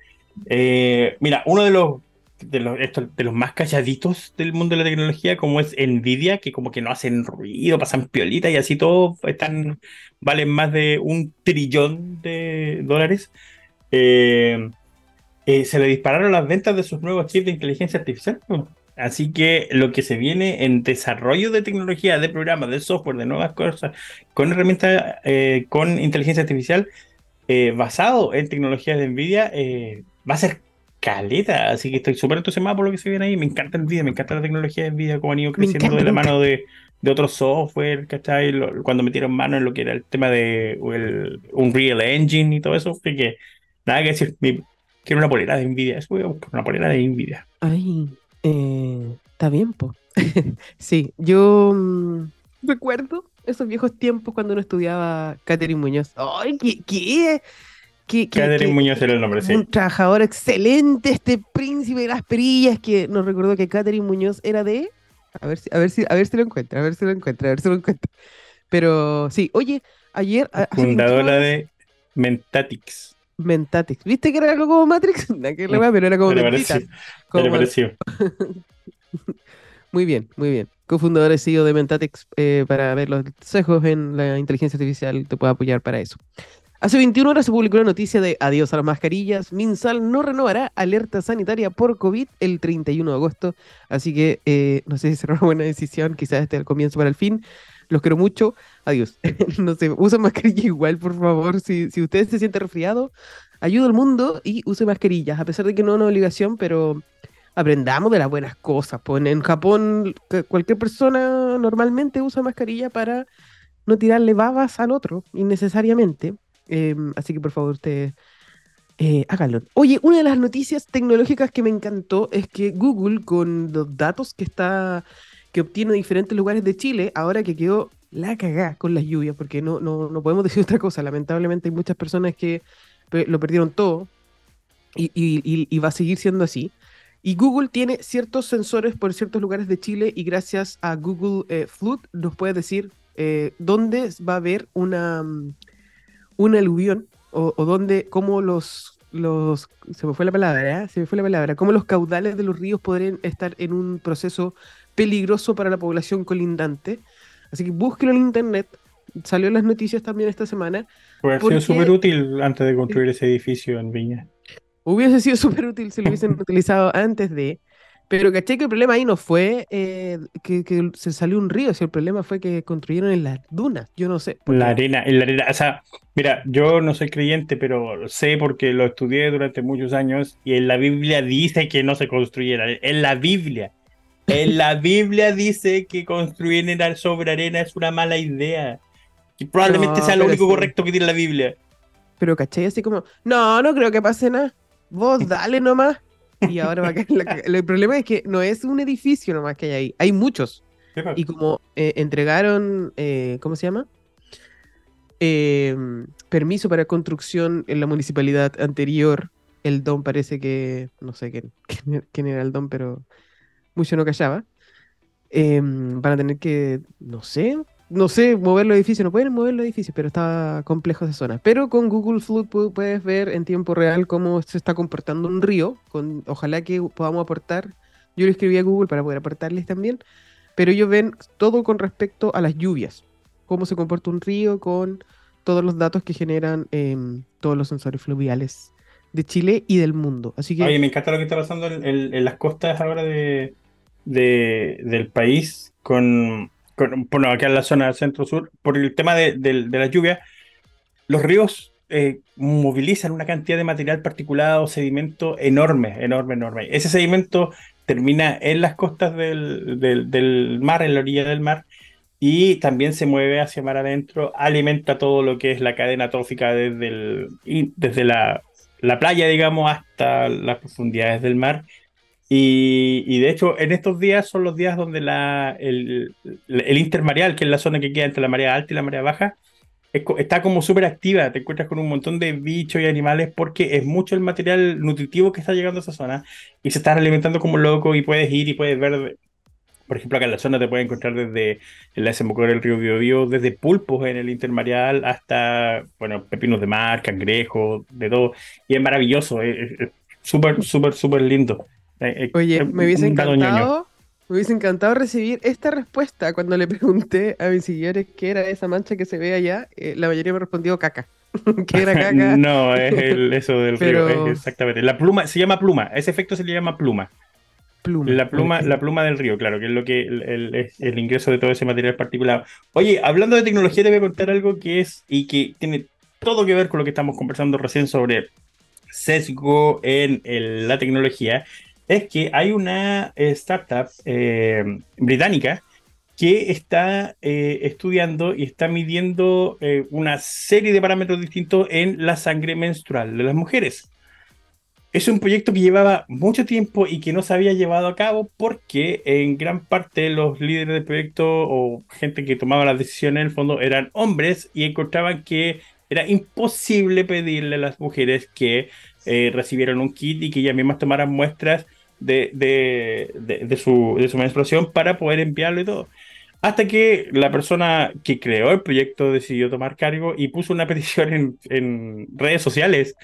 [0.46, 2.02] eh, mira, uno de los,
[2.42, 2.78] de los,
[3.16, 6.82] de los más calladitos del mundo de la tecnología, como es Nvidia, que como que
[6.82, 9.80] no hacen ruido, pasan piolita y así todo están,
[10.22, 13.32] valen más de un trillón de dólares.
[13.92, 14.70] Eh,
[15.52, 18.40] eh, se le dispararon las ventas de sus nuevos chips de inteligencia artificial.
[18.96, 23.26] Así que lo que se viene en desarrollo de tecnología, de programas, de software, de
[23.26, 23.98] nuevas cosas,
[24.36, 26.88] con herramientas, eh, con inteligencia artificial,
[27.48, 29.52] eh, basado en tecnologías de Nvidia,
[30.30, 30.62] va a ser
[31.00, 31.72] caleta.
[31.72, 33.36] Así que estoy súper entusiasmado por lo que se viene ahí.
[33.36, 36.12] Me encanta Nvidia, me encanta la tecnología de Nvidia, como han ido creciendo de la
[36.12, 36.66] mano de,
[37.02, 38.54] de otros software, ¿cachai?
[38.84, 42.76] cuando metieron mano en lo que era el tema de el Unreal Engine y todo
[42.76, 42.92] eso.
[42.92, 43.38] Así que
[43.84, 44.36] nada que decir.
[45.04, 45.98] Quiero una polera de Nvidia.
[45.98, 47.48] Eso voy a buscar una polera de Nvidia.
[47.62, 48.10] Ay,
[48.44, 49.96] eh, está bien, po.
[50.78, 52.32] sí, yo mm,
[52.64, 56.12] recuerdo esos viejos tiempos cuando uno estudiaba Catherine Muñoz.
[56.16, 56.82] ¡Ay, qué!
[56.86, 57.42] qué?
[58.30, 59.54] Catherine Muñoz era el nombre, sí.
[59.54, 64.64] Un trabajador excelente, este príncipe de las perillas que nos recordó que Catherine Muñoz era
[64.64, 64.90] de.
[65.40, 67.12] A ver si, a ver si, a ver si lo encuentra, a ver si lo
[67.12, 68.12] encuentra, a ver si lo encuentra.
[68.70, 69.84] Pero sí, oye,
[70.14, 70.50] ayer.
[70.72, 71.68] Fundadora de
[72.16, 73.16] Mentatix.
[73.40, 74.04] Mentatix.
[74.04, 75.28] ¿Viste que era algo como Matrix?
[75.42, 76.84] pero era como Mentitas.
[77.30, 77.46] Como...
[79.92, 80.68] muy bien, muy bien.
[80.86, 85.38] Cofundador y CEO de Mentatix eh, para ver los consejos en la inteligencia artificial te
[85.38, 86.18] puedo apoyar para eso.
[86.82, 89.52] Hace 21 horas se publicó la noticia de adiós a las mascarillas.
[89.52, 93.56] Minsal no renovará alerta sanitaria por COVID el 31 de agosto.
[93.90, 97.10] Así que eh, no sé si será una buena decisión, quizás este el comienzo para
[97.10, 97.44] el fin.
[97.90, 98.56] Los quiero mucho.
[98.86, 99.20] Adiós.
[99.58, 101.60] no sé, usa mascarilla igual, por favor.
[101.60, 103.12] Si, si usted se siente resfriado,
[103.60, 105.40] ayuda al mundo y use mascarillas.
[105.40, 107.02] A pesar de que no es una obligación, pero
[107.56, 109.02] aprendamos de las buenas cosas.
[109.04, 110.14] Pues en Japón,
[110.48, 113.28] cualquier persona normalmente usa mascarilla para
[113.86, 116.36] no tirarle babas al otro innecesariamente.
[116.68, 118.14] Em, así que por favor, usted
[118.98, 119.62] eh, háganlo.
[119.74, 124.34] Oye, una de las noticias tecnológicas que me encantó es que Google, con los datos
[124.34, 125.04] que está
[125.52, 129.62] que obtiene diferentes lugares de Chile, ahora que quedó la cagá con las lluvias, porque
[129.62, 131.04] no, no, no podemos decir otra cosa.
[131.04, 132.62] Lamentablemente hay muchas personas que
[133.12, 134.08] lo perdieron todo
[134.96, 136.72] y, y, va a seguir siendo así.
[137.22, 141.68] Y Google tiene ciertos sensores por ciertos lugares de Chile y gracias a Google eh,
[141.68, 145.54] Flood nos puede decir eh, dónde va a haber una, mm,
[146.38, 150.88] una aluvión o, o dónde, cómo los, los, se me fue la palabra, ¿eh?
[150.88, 154.00] se me fue la palabra, cómo los caudales de los ríos podrían estar en un
[154.00, 154.54] proceso
[155.00, 157.00] peligroso para la población colindante.
[157.54, 158.68] Así que búsquelo en internet.
[159.24, 160.88] Salió en las noticias también esta semana.
[161.24, 164.28] Hubiese sido súper útil antes de construir ese edificio en Viña.
[164.84, 167.62] Hubiese sido súper útil si lo hubiesen utilizado antes de.
[168.10, 171.86] Pero caché que el problema ahí no fue eh, que, se salió un río, si
[171.86, 174.40] el problema fue que construyeron en las dunas, yo no sé.
[174.48, 175.84] La arena, en la arena, o sea,
[176.16, 180.68] mira, yo no soy creyente, pero sé porque lo estudié durante muchos años y en
[180.68, 183.74] la Biblia dice que no se construyera, en la Biblia.
[184.30, 186.66] En la Biblia dice que construir
[186.98, 188.80] sobre arena es una mala idea.
[189.38, 191.56] Y probablemente sea lo único correcto que tiene la Biblia.
[192.20, 194.54] Pero caché así como, no, no creo que pase nada.
[194.90, 195.98] Vos dale nomás.
[196.42, 199.68] Y ahora va a caer El problema es que no es un edificio nomás que
[199.68, 199.96] hay ahí.
[199.98, 200.64] Hay muchos.
[201.16, 203.88] Y como eh, entregaron, eh, ¿cómo se llama?
[205.20, 209.32] Em, permiso para construcción en la municipalidad anterior,
[209.64, 211.52] el don parece que, no sé quién,
[212.12, 213.04] quién era el don, pero
[213.76, 214.44] mucho no callaba,
[215.30, 217.58] em, van a tener que, no sé,
[217.90, 221.40] no sé, mover los edificios, no pueden mover los edificios, pero está complejo esa zona.
[221.40, 225.78] Pero con Google Flood puedes ver en tiempo real cómo se está comportando un río,
[225.90, 227.76] con, ojalá que podamos aportar,
[228.16, 230.00] yo lo escribí a Google para poder aportarles también,
[230.56, 233.06] pero ellos ven todo con respecto a las lluvias,
[233.46, 235.04] cómo se comporta un río con
[235.44, 238.72] todos los datos que generan em, todos los sensores fluviales
[239.14, 240.34] de Chile y del mundo.
[240.38, 240.64] Así que...
[240.64, 243.54] Oye, me encanta lo que está pasando en las costas ahora de,
[244.06, 246.52] del país con,
[247.10, 250.20] bueno, acá en la zona centro-sur, por el tema de, la lluvia,
[251.08, 256.68] los ríos eh, movilizan una cantidad de material particulado, sedimento enorme, enorme, enorme.
[256.72, 257.52] Ese sedimento
[257.86, 261.66] termina en las costas del, del, mar, en la orilla del mar,
[262.20, 266.54] y también se mueve hacia mar adentro, alimenta todo lo que es la cadena trófica
[266.54, 267.30] desde, el,
[267.78, 268.44] desde la,
[268.82, 271.66] la playa, digamos, hasta las profundidades del mar
[272.32, 276.14] y, de hecho, en estos días son los días donde la, el,
[276.48, 279.36] intermareal, que es la zona que queda entre la marea alta y la marea baja,
[279.92, 281.32] está como súper activa.
[281.32, 285.32] Te encuentras con un montón de bichos y animales porque es mucho el material nutritivo
[285.32, 286.24] que está llegando a esa zona
[286.62, 289.18] y se está alimentando como loco y puedes ir y puedes ver.
[289.90, 291.60] Por ejemplo, acá en la zona te puedes encontrar desde
[291.96, 297.02] la desembocadura del río Biobío, desde pulpos en el intermareal hasta, bueno, pepinos de mar,
[297.02, 298.34] cangrejos, de todo.
[298.68, 299.90] Y es maravilloso, es
[300.22, 301.66] súper, súper, súper lindo.
[302.00, 303.88] Eh, eh, Oye, me hubiese encantado,
[304.28, 308.68] me hubiese encantado recibir esta respuesta cuando le pregunté a mis seguidores qué era esa
[308.68, 309.68] mancha que se ve allá.
[309.76, 311.08] Eh, la mayoría me respondió caca.
[311.68, 312.14] ¿Qué era caca?
[312.38, 314.84] no, es eso del río, exactamente.
[314.84, 317.10] La pluma, se llama pluma, ese efecto se le llama pluma.
[317.82, 318.12] Pluma.
[318.12, 321.32] La pluma, la pluma del río, claro, que es lo que el, es el ingreso
[321.32, 322.46] de todo ese material particular.
[322.74, 325.86] Oye, hablando de tecnología, te voy a contar algo que es y que tiene
[326.20, 328.28] todo que ver con lo que estamos conversando recién sobre
[328.92, 330.22] sesgo en
[330.68, 331.46] la tecnología
[331.90, 335.64] es que hay una eh, startup eh, británica
[336.16, 339.58] que está eh, estudiando y está midiendo
[339.90, 343.90] una serie de parámetros distintos en la sangre menstrual de las mujeres.
[344.92, 348.32] Es un proyecto que llevaba mucho tiempo y que no se había llevado a cabo
[348.38, 353.28] porque en gran parte los líderes del proyecto o gente que tomaba las decisiones en
[353.28, 358.70] el fondo eran hombres y encontraban que era imposible pedirle a las mujeres que
[359.32, 361.68] recibieran un kit y que ellas mismas tomaran muestras
[362.00, 363.12] de, de,
[363.46, 365.90] de, su, de su menstruación para poder enviarlo y todo.
[366.42, 371.14] Hasta que la persona que creó el proyecto decidió tomar cargo y puso una petición
[371.14, 372.96] en, en redes sociales.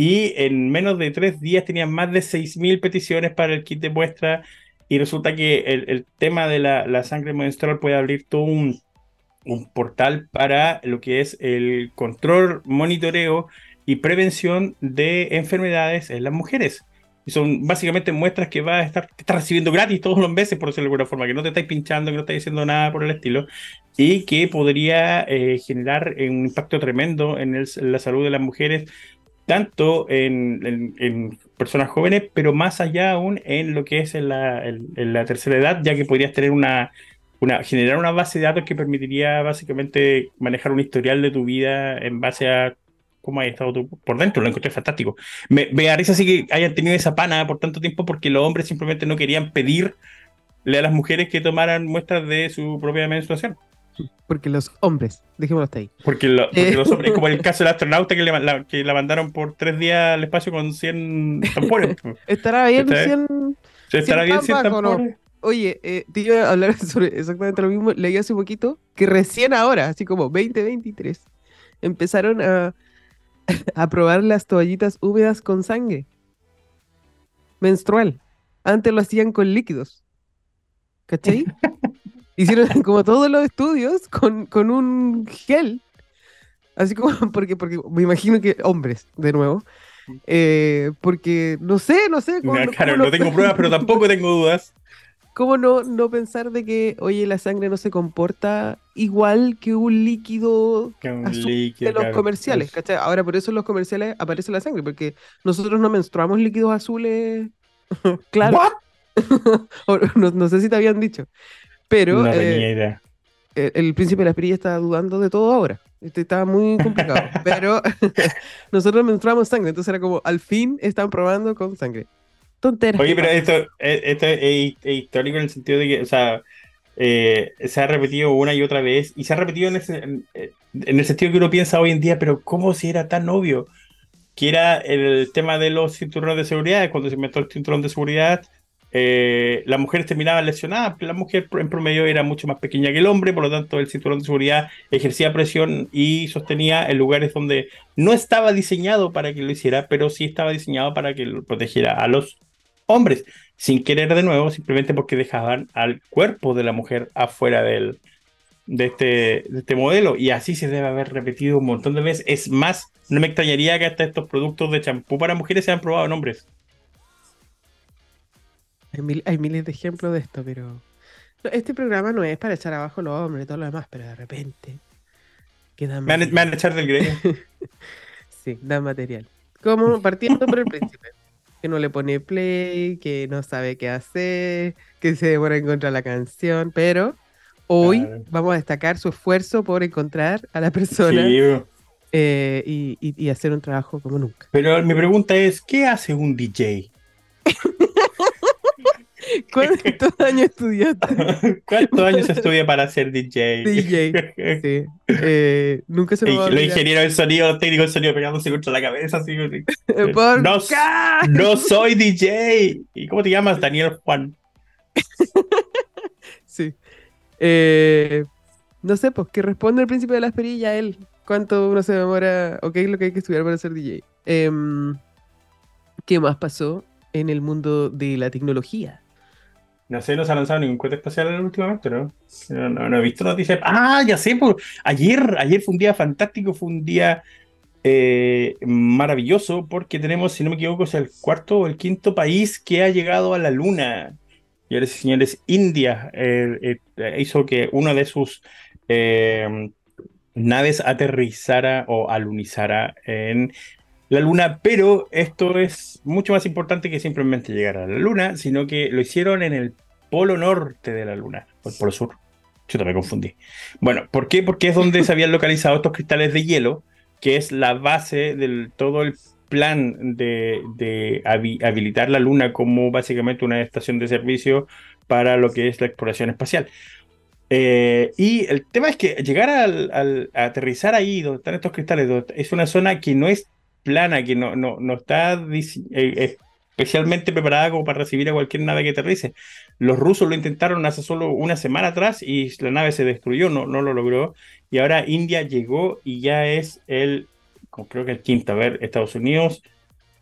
[0.00, 3.90] Y en menos de tres días tenían más de 6.000 peticiones para el kit de
[3.90, 4.44] muestra.
[4.88, 8.80] Y resulta que el, el tema de la, la, sangre menstrual puede abrir todo un,
[9.44, 13.48] un portal para lo que es el control, monitoreo
[13.84, 16.82] y prevención de enfermedades en las mujeres.
[17.26, 20.84] Y son básicamente muestras que vas a estar, recibiendo gratis todos los meses, por decirlo
[20.84, 23.10] de alguna forma, que no te estáis pinchando, que no estáis diciendo nada por el
[23.10, 23.46] estilo,
[23.98, 28.90] y que podría eh, generar un impacto tremendo en, la salud de las mujeres,
[29.50, 34.62] tanto en, personas jóvenes, pero más allá aún en lo que es en la,
[34.94, 36.92] la tercera edad, ya que podrías tener una,
[37.40, 41.98] una, generar una base de datos que permitiría básicamente manejar un historial de tu vida
[41.98, 42.76] en base a
[43.22, 45.16] cómo has estado tú por dentro, lo encontré fantástico.
[45.48, 48.68] Me, me risa así que hayan tenido esa pana por tanto tiempo porque los hombres
[48.68, 49.94] simplemente no querían pedirle
[50.64, 53.56] a las mujeres que tomaran muestras de su propia menstruación.
[54.26, 55.90] Porque los hombres, dejémoslo hasta ahí.
[56.04, 56.72] Porque, eh.
[56.74, 60.14] los hombres, como el caso del astronauta que, la, que la mandaron por tres días
[60.14, 61.96] al espacio con 100 tampones.
[62.26, 63.56] ¿Estará bien 100,
[63.92, 65.16] ¿Estará bien 100 tampones?
[65.42, 67.92] Oye, eh, te iba a hablar sobre exactamente lo mismo.
[67.92, 71.22] Leí hace poquito que recién ahora, así como 2023,
[71.82, 72.74] empezaron a,
[73.74, 76.06] a probar las toallitas húmedas con sangre
[77.60, 78.20] menstrual.
[78.64, 80.02] Antes lo hacían con líquidos.
[81.06, 81.44] ¿Cachai?
[82.40, 85.82] Hicieron como todos los estudios con, con un gel.
[86.74, 89.62] Así como, porque, porque me imagino que hombres, de nuevo.
[90.26, 92.40] Eh, porque no sé, no sé.
[92.40, 94.72] claro, no tengo pruebas, pero tampoco tengo dudas.
[95.34, 100.04] ¿Cómo no, no pensar de que, oye, la sangre no se comporta igual que un
[100.04, 102.70] líquido, de los comerciales?
[102.72, 102.96] ¿cachai?
[102.96, 107.48] Ahora, por eso en los comerciales aparece la sangre, porque nosotros no menstruamos líquidos azules.
[108.30, 108.58] claro.
[110.14, 111.26] no, sé si te habían dicho.
[111.90, 112.96] Pero eh,
[113.56, 115.80] El, príncipe de la espirilla está dudando de todo ahora.
[116.00, 117.20] Este está muy complicado.
[117.44, 117.82] pero
[118.72, 122.06] nosotros menstruamos sangre, entonces era como, al fin están probando con sangre.
[122.62, 126.42] Oye, pero esto, eh, esto es, histórico en el sentido de que, o sea,
[126.96, 131.04] eh, se ha repetido una y otra vez, y se ha repetido en, en, el
[131.04, 133.66] sentido que uno piensa hoy en día, pero ¿cómo si era tan obvio?
[134.36, 137.88] Que era el tema de los cinturones de seguridad, cuando se inventó el cinturón de
[137.88, 138.42] seguridad,
[138.92, 143.06] eh, las mujeres terminaban lesionadas, la mujer en promedio era mucho más pequeña que el
[143.06, 147.68] hombre, por lo tanto el cinturón de seguridad ejercía presión y sostenía en lugares donde
[147.96, 151.92] no estaba diseñado para que lo hiciera, pero sí estaba diseñado para que lo protegiera
[151.92, 152.38] a los
[152.86, 153.24] hombres,
[153.56, 157.98] sin querer de nuevo, simplemente porque dejaban al cuerpo de la mujer afuera del,
[158.66, 160.16] de, este, este modelo.
[160.16, 162.24] Y así se debe haber repetido un montón de veces.
[162.26, 166.06] Es más, no me extrañaría que hasta estos productos de champú para mujeres sean probados
[166.06, 166.46] en hombres.
[168.92, 170.80] Hay, mil- hay miles de ejemplos de esto, pero
[171.44, 174.04] no, este programa no es para echar abajo los hombres y todo lo demás, pero
[174.04, 174.78] de repente
[175.76, 177.12] quedan Me van, a- me van a echar del gremio.
[178.42, 179.26] Sí, da material.
[179.62, 181.08] Como partiendo por el príncipe,
[181.60, 185.92] que no le pone play, que no sabe qué hacer, que se demora en encontrar
[185.92, 187.14] la canción, pero
[187.66, 188.24] hoy Claro.
[188.30, 191.38] vamos a destacar su esfuerzo por encontrar a la persona Sí,
[192.12, 194.48] eh, y, y- y hacer un trabajo como nunca.
[194.50, 196.90] pero mi pregunta es, ¿qué hace un DJ?
[199.52, 201.62] ¿Cuántos años estudiaste?
[201.64, 203.64] ¿Cuántos años estudia para ser DJ?
[203.64, 204.34] DJ.
[204.62, 204.84] Sí.
[205.08, 206.64] Eh, nunca se me va a olvidar.
[206.64, 209.18] ingenieros del sonido, los técnicos del sonido pegándose contra la cabeza.
[209.18, 209.36] Así,
[210.12, 211.28] ¿Por no, qué?
[211.28, 212.80] no soy DJ.
[212.94, 213.60] ¿Y cómo te llamas?
[213.60, 214.34] Daniel Juan.
[216.46, 216.74] Sí.
[217.38, 218.24] Eh,
[218.82, 220.96] no sé, pues que responde el príncipe de las perillas él.
[221.26, 222.58] ¿Cuánto uno se demora?
[222.62, 224.02] ¿O qué es lo que hay que estudiar para ser DJ?
[224.26, 224.96] Em,
[226.04, 228.99] ¿Qué más pasó en el mundo de la tecnología?
[229.90, 232.12] No sé, no se ha lanzado ningún cohete espacial últimamente, ¿no?
[232.48, 233.58] No, no, no he visto noticias.
[233.60, 237.24] Ah, ya sé, pues, ayer, ayer fue un día fantástico, fue un día
[237.82, 242.60] eh, maravilloso, porque tenemos, si no me equivoco, es el cuarto o el quinto país
[242.60, 244.14] que ha llegado a la Luna.
[244.68, 246.78] Señores y señores, India eh,
[247.18, 248.42] hizo que una de sus
[248.86, 249.70] eh,
[250.34, 253.52] naves aterrizara o alunizara en
[254.10, 258.66] la Luna, pero esto es mucho más importante que simplemente llegar a la Luna, sino
[258.66, 259.72] que lo hicieron en el
[260.10, 262.10] polo norte de la Luna, o el polo sur.
[262.68, 263.36] Yo me confundí.
[263.80, 264.42] Bueno, ¿por qué?
[264.42, 266.82] Porque es donde se habían localizado estos cristales de hielo,
[267.20, 269.14] que es la base de todo el
[269.48, 274.66] plan de, de habi- habilitar la Luna como básicamente una estación de servicio
[275.06, 276.68] para lo que es la exploración espacial.
[277.48, 281.72] Eh, y el tema es que llegar al, al- a aterrizar ahí, donde están estos
[281.72, 283.48] cristales, es una zona que no es
[283.82, 285.34] plana, que no, no, no está
[285.92, 286.36] eh,
[286.70, 289.34] especialmente preparada como para recibir a cualquier nave que aterrice.
[289.78, 293.66] Los rusos lo intentaron hace solo una semana atrás y la nave se destruyó, no,
[293.66, 294.34] no lo logró.
[294.70, 297.28] Y ahora India llegó y ya es el,
[297.88, 299.62] creo que el quinto, a ver, Estados Unidos,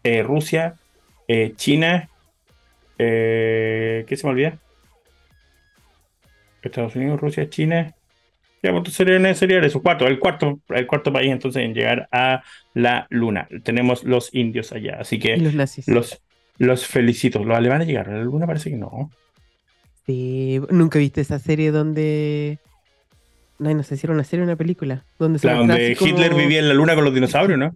[0.04, 0.76] eh, Rusia,
[1.28, 2.08] eh, China,
[2.96, 4.58] ¿qué se me olvida?
[6.62, 7.94] Estados Unidos, Rusia, China.
[8.62, 12.42] Ya, pues serían, serían esos cuatro, el cuarto, el cuarto país entonces en llegar a
[12.74, 13.46] la luna.
[13.62, 15.86] Tenemos los indios allá, así que los nazis.
[15.86, 16.20] los,
[16.58, 17.44] los felicito.
[17.44, 19.10] Los alemanes llegaron a la luna, parece que no.
[20.06, 22.58] Sí, ¿Nunca viste esa serie donde...
[23.58, 25.04] No, no sé si era una serie o una película.
[25.18, 27.74] Donde como- Hitler vivía en la luna con los dinosaurios, ¿no?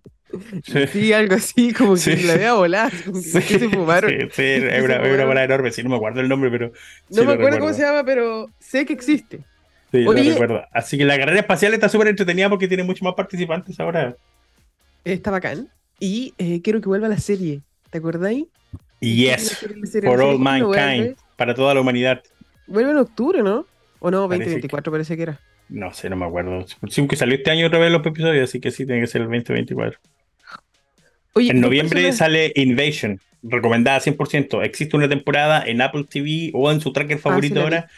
[0.65, 0.87] Sí.
[0.87, 2.23] Sí, algo así, como que Sí.
[2.23, 2.93] la vea volar.
[3.05, 4.11] como que- ¿Qué se fumaron?
[4.11, 5.71] Sí, sí, ¿Qué es una, una bola enorme.
[5.73, 6.73] Sí, no me acuerdo el nombre, pero.
[7.11, 9.41] sí No me acuerdo cómo se llama, pero sé que existe.
[9.93, 10.31] Sí, lo Oye.
[10.33, 10.63] recuerdo.
[10.73, 14.17] Así que la carrera espacial está súper entretenida porque tiene muchos más participantes ahora.
[15.05, 15.69] Está bacán.
[16.01, 17.61] Y eh, quiero que vuelva la serie.
[17.91, 18.47] ¿Te acordáis?
[19.01, 19.59] Yes,
[20.05, 22.23] for all mankind, para toda la humanidad.
[22.67, 23.67] vuelve en octubre, ¿no?
[23.99, 25.41] O no, Parece 2024 parece que era.
[25.69, 26.65] No sé, no me acuerdo.
[26.89, 29.23] Sí, que salió este año otra vez los episodios, así que sí, tiene que ser
[29.23, 29.99] el 2024.
[31.35, 34.63] Oye, En noviembre sale Invasion, recomendada 100%.
[34.65, 37.63] Existe una temporada en Apple TV o en su tracker favorito Ah, vi.
[37.65, 37.91] ahora.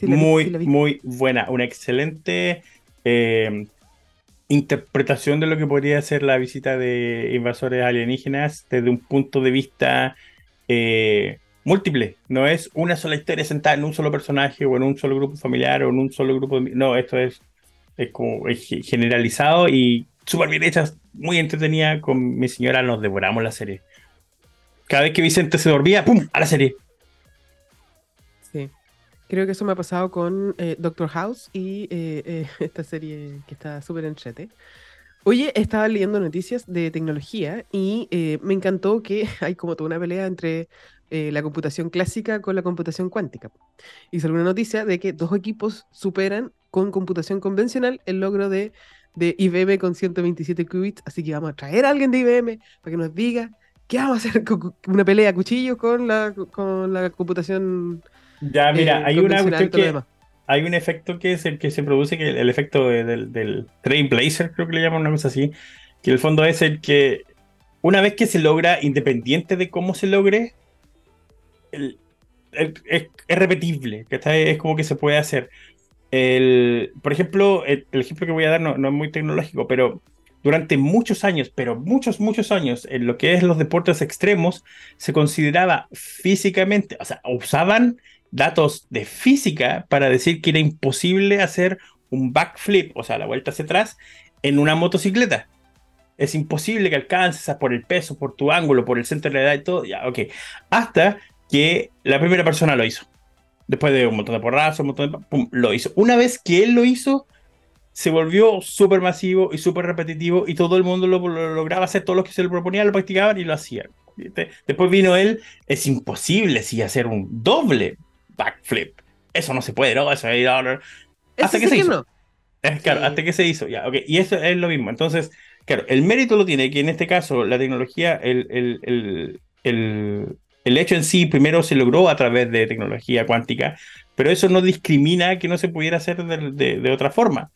[0.00, 0.66] Sí, la vi, muy, sí, la vi.
[0.66, 1.46] muy buena.
[1.50, 2.62] Una excelente
[3.04, 3.66] eh,
[4.48, 9.50] interpretación de lo que podría ser la visita de invasores alienígenas desde un punto de
[9.50, 10.16] vista
[10.68, 12.16] eh, múltiple.
[12.28, 15.36] No es una sola historia sentada en un solo personaje o en un solo grupo
[15.36, 16.70] familiar o en un solo grupo de...
[16.70, 17.42] No, esto es,
[17.96, 22.00] es como es ge- generalizado y súper bien hecha, muy entretenida.
[22.00, 23.82] Con mi señora nos devoramos la serie.
[24.88, 26.26] Cada vez que Vicente se dormía, ¡pum!
[26.32, 26.74] a la serie.
[29.30, 33.44] Creo que eso me ha pasado con eh, Doctor House y eh, eh, esta serie
[33.46, 34.50] que está súper entrete.
[35.24, 40.00] Oye, estaba leyendo noticias de tecnología y eh, me encantó que hay como toda una
[40.00, 40.68] pelea entre
[41.10, 43.52] eh, la computación clásica con la computación cuántica.
[44.10, 48.72] Y salió una noticia de que dos equipos superan con computación convencional el logro de,
[49.14, 51.02] de IBM con 127 qubits.
[51.06, 53.52] Así que vamos a traer a alguien de IBM para que nos diga
[53.86, 58.02] qué vamos a hacer con una pelea a cuchillos con la, con la computación
[58.40, 59.98] Ya, mira, eh, hay una cuestión que...
[60.46, 63.32] hay un efecto que es el que se produce, que el, el efecto de- del,
[63.32, 65.50] del Trailblazer, creo que le llaman una cosa así,
[66.02, 67.22] que en el fondo es el que
[67.82, 70.56] una vez que se logra, independiente de cómo se logre,
[71.72, 71.98] el-
[72.52, 74.48] el- es, es repetible, ¿cachai?
[74.48, 75.50] Es como que se puede hacer.
[76.10, 79.66] El, por ejemplo, el, el ejemplo que voy a dar no, no es muy tecnológico,
[79.68, 80.02] pero
[80.42, 84.64] durante muchos años, pero muchos, muchos años, en lo que es los deportes extremos,
[84.98, 88.00] se consideraba físicamente, o sea, usaban
[88.30, 91.78] datos de física para decir que era imposible hacer
[92.10, 93.96] un backflip, o sea, la vuelta hacia atrás,
[94.42, 95.48] en una motocicleta.
[96.18, 99.44] Es imposible que alcances por el peso, por tu ángulo, por el centro de la
[99.44, 99.84] edad y todo.
[99.84, 100.18] Ya, ok.
[100.68, 101.18] Hasta
[101.48, 103.06] que la primera persona lo hizo.
[103.66, 105.18] Después de un montón de porrazos, un montón de...
[105.18, 105.92] Pum, lo hizo.
[105.94, 107.26] Una vez que él lo hizo,
[107.92, 112.16] se volvió súper masivo y súper repetitivo y todo el mundo lo, lograba hacer, todos
[112.16, 113.88] los que se lo proponían lo practicaban y lo hacían.
[114.66, 117.96] Después vino él, es imposible si hacer un doble
[118.40, 118.98] backflip.
[119.32, 120.10] Eso no se puede, ¿no?
[120.10, 122.06] Eso hasta que se hizo.
[122.82, 124.04] Claro, hasta que se hizo, ya, okay.
[124.06, 124.90] Y eso es lo mismo.
[124.90, 125.30] Entonces,
[125.64, 130.78] claro, el mérito lo tiene que en este caso la tecnología, el, el, el, el
[130.78, 133.78] hecho en sí primero se logró a través de tecnología cuántica,
[134.14, 137.50] pero eso no discrimina que no se pudiera hacer de, de, otra forma.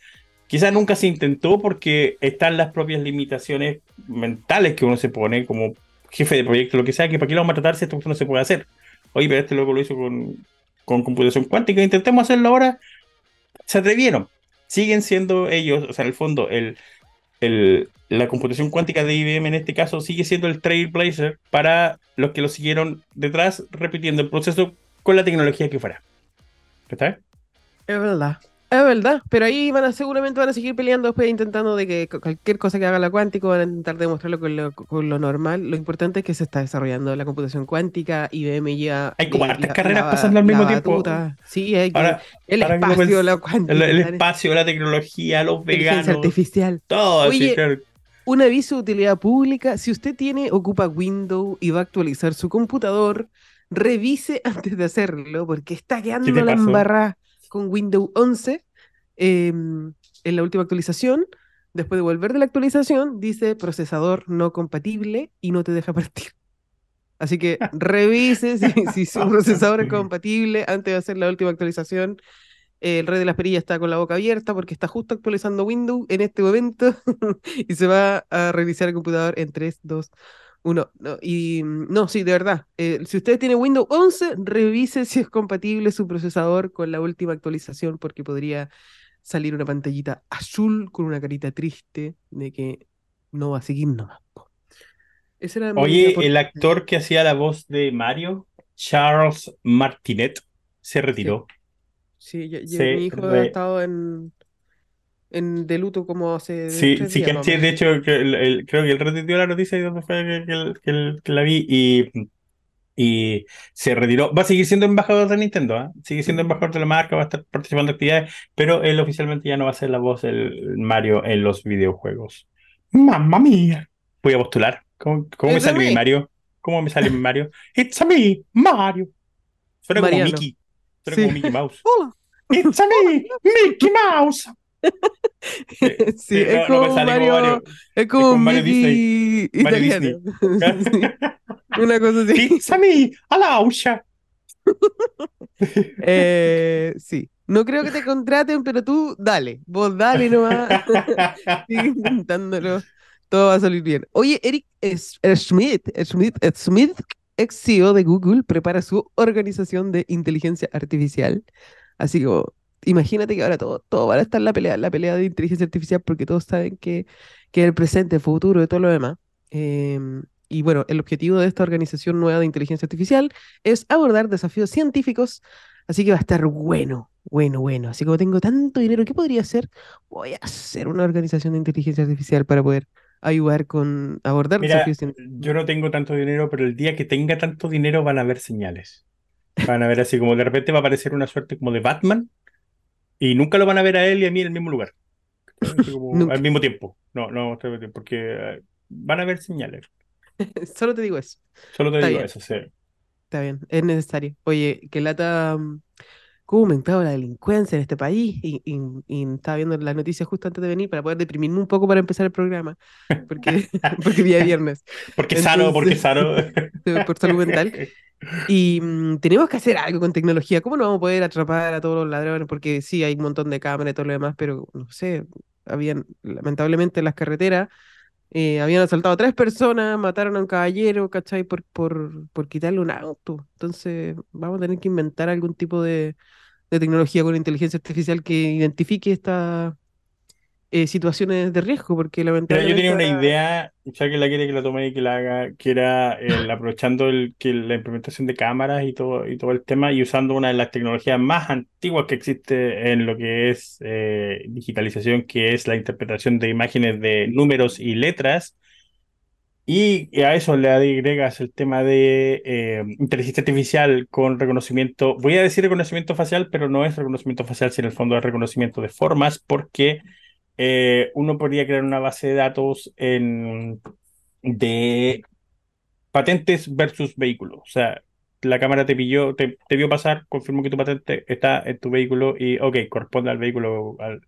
[0.47, 5.74] Quizás nunca se intentó porque están las propias limitaciones mentales que uno se pone como
[6.11, 7.99] jefe de proyecto, lo que sea, que para qué lo vamos a tratar si esto
[8.03, 8.66] no se puede hacer.
[9.12, 10.39] Oye, pero este loco lo hizo con,
[10.85, 12.78] con computación cuántica, intentemos hacerlo ahora.
[13.64, 14.28] Se atrevieron.
[14.66, 16.76] Siguen siendo ellos, o sea, en el fondo, el,
[17.41, 22.32] el, la computación cuántica de IBM en este caso sigue siendo el trailblazer para los
[22.32, 26.03] que lo siguieron detrás, repitiendo el proceso con la tecnología que fuera.
[26.89, 27.18] ¿Está?
[27.87, 28.39] Es verdad.
[28.81, 32.09] Es verdad, pero ahí van a, seguramente van a seguir peleando después intentando de que
[32.09, 35.70] cualquier cosa que haga la cuántico van a intentar demostrarlo con lo, con lo normal.
[35.70, 39.14] Lo importante es que se está desarrollando la computación cuántica, IBM ya...
[39.18, 41.03] Hay como hartas carreras pasando al mismo tiempo.
[41.45, 41.93] Sí, hay
[42.47, 43.72] el espacio, la cuántica.
[43.72, 46.09] El, espacio, la tecnología, los veganos.
[46.09, 46.81] artificial.
[46.87, 47.29] Todo.
[47.29, 47.81] Oye,
[48.25, 49.79] un aviso de utilidad pública.
[49.79, 53.29] Si usted tiene, ocupa Windows y va a actualizar su computador,
[53.70, 57.18] revise antes de hacerlo porque está quedando la embarrada
[57.49, 58.63] con Windows 11
[59.16, 59.94] em,
[60.24, 61.26] en la última actualización.
[61.72, 66.32] Después de volver de la actualización, dice procesador no compatible y no te deja partir.
[67.18, 68.58] Así que revise
[68.92, 72.16] si, su procesador es compatible antes de hacer la última actualización.
[72.80, 76.06] el rey de las perillas está con la boca abierta porque está justo actualizando Windows
[76.08, 76.94] en este momento
[77.68, 80.10] y se va a revisar el computador en 3, 2,
[80.64, 82.66] uno, no, y no, sí, de verdad.
[82.78, 87.34] Eh, si usted tiene Windows 11, revise si es compatible su procesador con la última
[87.34, 88.70] actualización, porque podría
[89.25, 92.87] salir una pantallita azul con una carita triste de que
[93.33, 94.20] no va a seguir nomás.
[95.77, 98.47] Oye, el actor que hacía la voz de Mario,
[98.77, 100.41] Charles Martinet,
[100.81, 101.47] se retiró.
[102.18, 104.33] Sí, mi hijo ha estado en,
[105.31, 106.70] en, de luto como hace.
[106.70, 110.45] Sí, sí, que, de hecho, creo que el retuiteó la noticia y donde fue
[110.83, 112.29] que, la vi y,
[112.97, 114.32] y se retiró.
[114.32, 115.88] Va a seguir siendo embajador de Nintendo, ¿eh?
[116.05, 119.49] sigue siendo embajador de la marca, va a estar participando en actividades, pero él oficialmente
[119.49, 122.47] ya no va a ser la voz del Mario en los videojuegos.
[122.92, 123.88] ¡Mamma mía!
[124.22, 124.82] Voy a postular.
[124.97, 126.30] ¿Cómo, cómo me sale mi Mario?
[126.61, 127.51] ¿Cómo me sale mi Mario?
[127.74, 129.09] ¡It's a me, Mario!
[129.80, 130.57] Suena como Mickey.
[131.03, 131.82] Suena como Mickey Mouse.
[132.51, 134.51] ¡It's a me, Mickey Mouse!
[136.16, 137.62] sí, es, como Mario,
[137.95, 139.51] es como Mario Disney.
[139.53, 140.20] italiano.
[141.78, 142.49] Una cosa así.
[142.49, 144.05] Písame a la aucha.
[146.03, 147.28] eh, sí.
[147.47, 149.61] No creo que te contraten, pero tú dale.
[149.66, 150.85] Vos dale nomás.
[151.68, 152.82] Sigue intentándolo.
[153.28, 154.07] Todo va a salir bien.
[154.12, 154.64] Oye, Eric
[155.37, 156.99] Smith, Smith, Smith,
[157.37, 161.45] ex CEO de Google, prepara su organización de inteligencia artificial.
[161.99, 162.45] Así que
[162.87, 165.64] imagínate que ahora todo, todo va a estar en la pelea, la pelea de inteligencia
[165.64, 167.07] artificial, porque todos saben que,
[167.51, 169.16] que el presente, el futuro y todo lo demás.
[169.51, 173.32] Em, y bueno, el objetivo de esta organización nueva de inteligencia artificial
[173.62, 175.43] es abordar desafíos científicos,
[175.89, 177.89] así que va a estar bueno, bueno, bueno.
[177.89, 179.68] Así como tengo tanto dinero, ¿qué podría hacer?
[180.09, 182.87] Voy a hacer una organización de inteligencia artificial para poder
[183.20, 185.35] ayudar con abordar desafíos científicos.
[185.41, 188.39] Yo no tengo tanto dinero, pero el día que tenga tanto dinero van a haber
[188.39, 189.07] señales.
[189.66, 192.28] Van a ver así como de repente va a aparecer una suerte como de Batman
[193.18, 194.92] y nunca lo van a ver a él y a mí en el mismo lugar.
[196.30, 196.96] al mismo tiempo.
[197.12, 197.58] No, no,
[197.92, 199.86] porque eh, van a ver señales.
[200.74, 201.38] Solo te digo eso.
[201.76, 202.54] Solo te digo eso, sí.
[203.24, 204.36] Está bien, es necesario.
[204.44, 205.56] Oye, que lata.
[205.58, 205.80] Mm,
[206.46, 208.38] ¿Cómo ha aumentado la delincuencia en este país?
[208.42, 208.62] Y,
[209.34, 212.26] estaba viendo las noticias justo antes de venir para poder deprimirme un poco para empezar
[212.26, 212.76] el programa.
[213.28, 213.66] Porque,
[214.04, 214.84] porque día viernes.
[215.16, 216.36] Porque sano, porque sano.
[217.06, 217.72] Por salud mental.
[218.47, 220.61] Y mm, tenemos que hacer algo con tecnología.
[220.61, 222.47] ¿Cómo no vamos a poder atrapar a todos los ladrones?
[222.49, 225.27] Porque sí, hay un montón de cámaras y todo lo demás, pero no sé,
[225.64, 227.68] habían, lamentablemente en las carreteras,
[228.31, 231.45] eh, habían asaltado a tres personas, mataron a un caballero, ¿cachai?
[231.45, 233.47] Por, por, por quitarle un auto.
[233.55, 236.16] Entonces, vamos a tener que inventar algún tipo de,
[236.70, 239.77] de tecnología con inteligencia artificial que identifique esta,
[240.77, 242.70] eh, situaciones de riesgo, porque lamentablemente...
[242.70, 245.53] yo tenía una idea, ya que la quiere que la tome y que la haga,
[245.55, 249.62] que era el, aprovechando el, que la implementación de cámaras y todo, y todo el
[249.64, 253.79] tema y usando una de las tecnologías más antiguas que existe en lo que es
[253.85, 258.57] eh, digitalización, que es la interpretación de imágenes de números y letras,
[259.66, 265.43] Y a eso le agregas el tema de eh, inteligencia artificial con reconocimiento, voy a
[265.43, 268.91] decir reconocimiento facial, pero no es reconocimiento facial, sino en el fondo es reconocimiento de
[268.91, 270.01] formas, porque
[270.57, 273.80] eh, uno podría crear una base de datos en,
[274.42, 275.22] de
[276.11, 277.59] patentes versus vehículos.
[277.59, 278.02] O sea,
[278.42, 282.34] la cámara te pilló, te, vio pasar, confirmó que tu patente está en tu vehículo
[282.38, 284.20] y, ok, corresponde al vehículo al,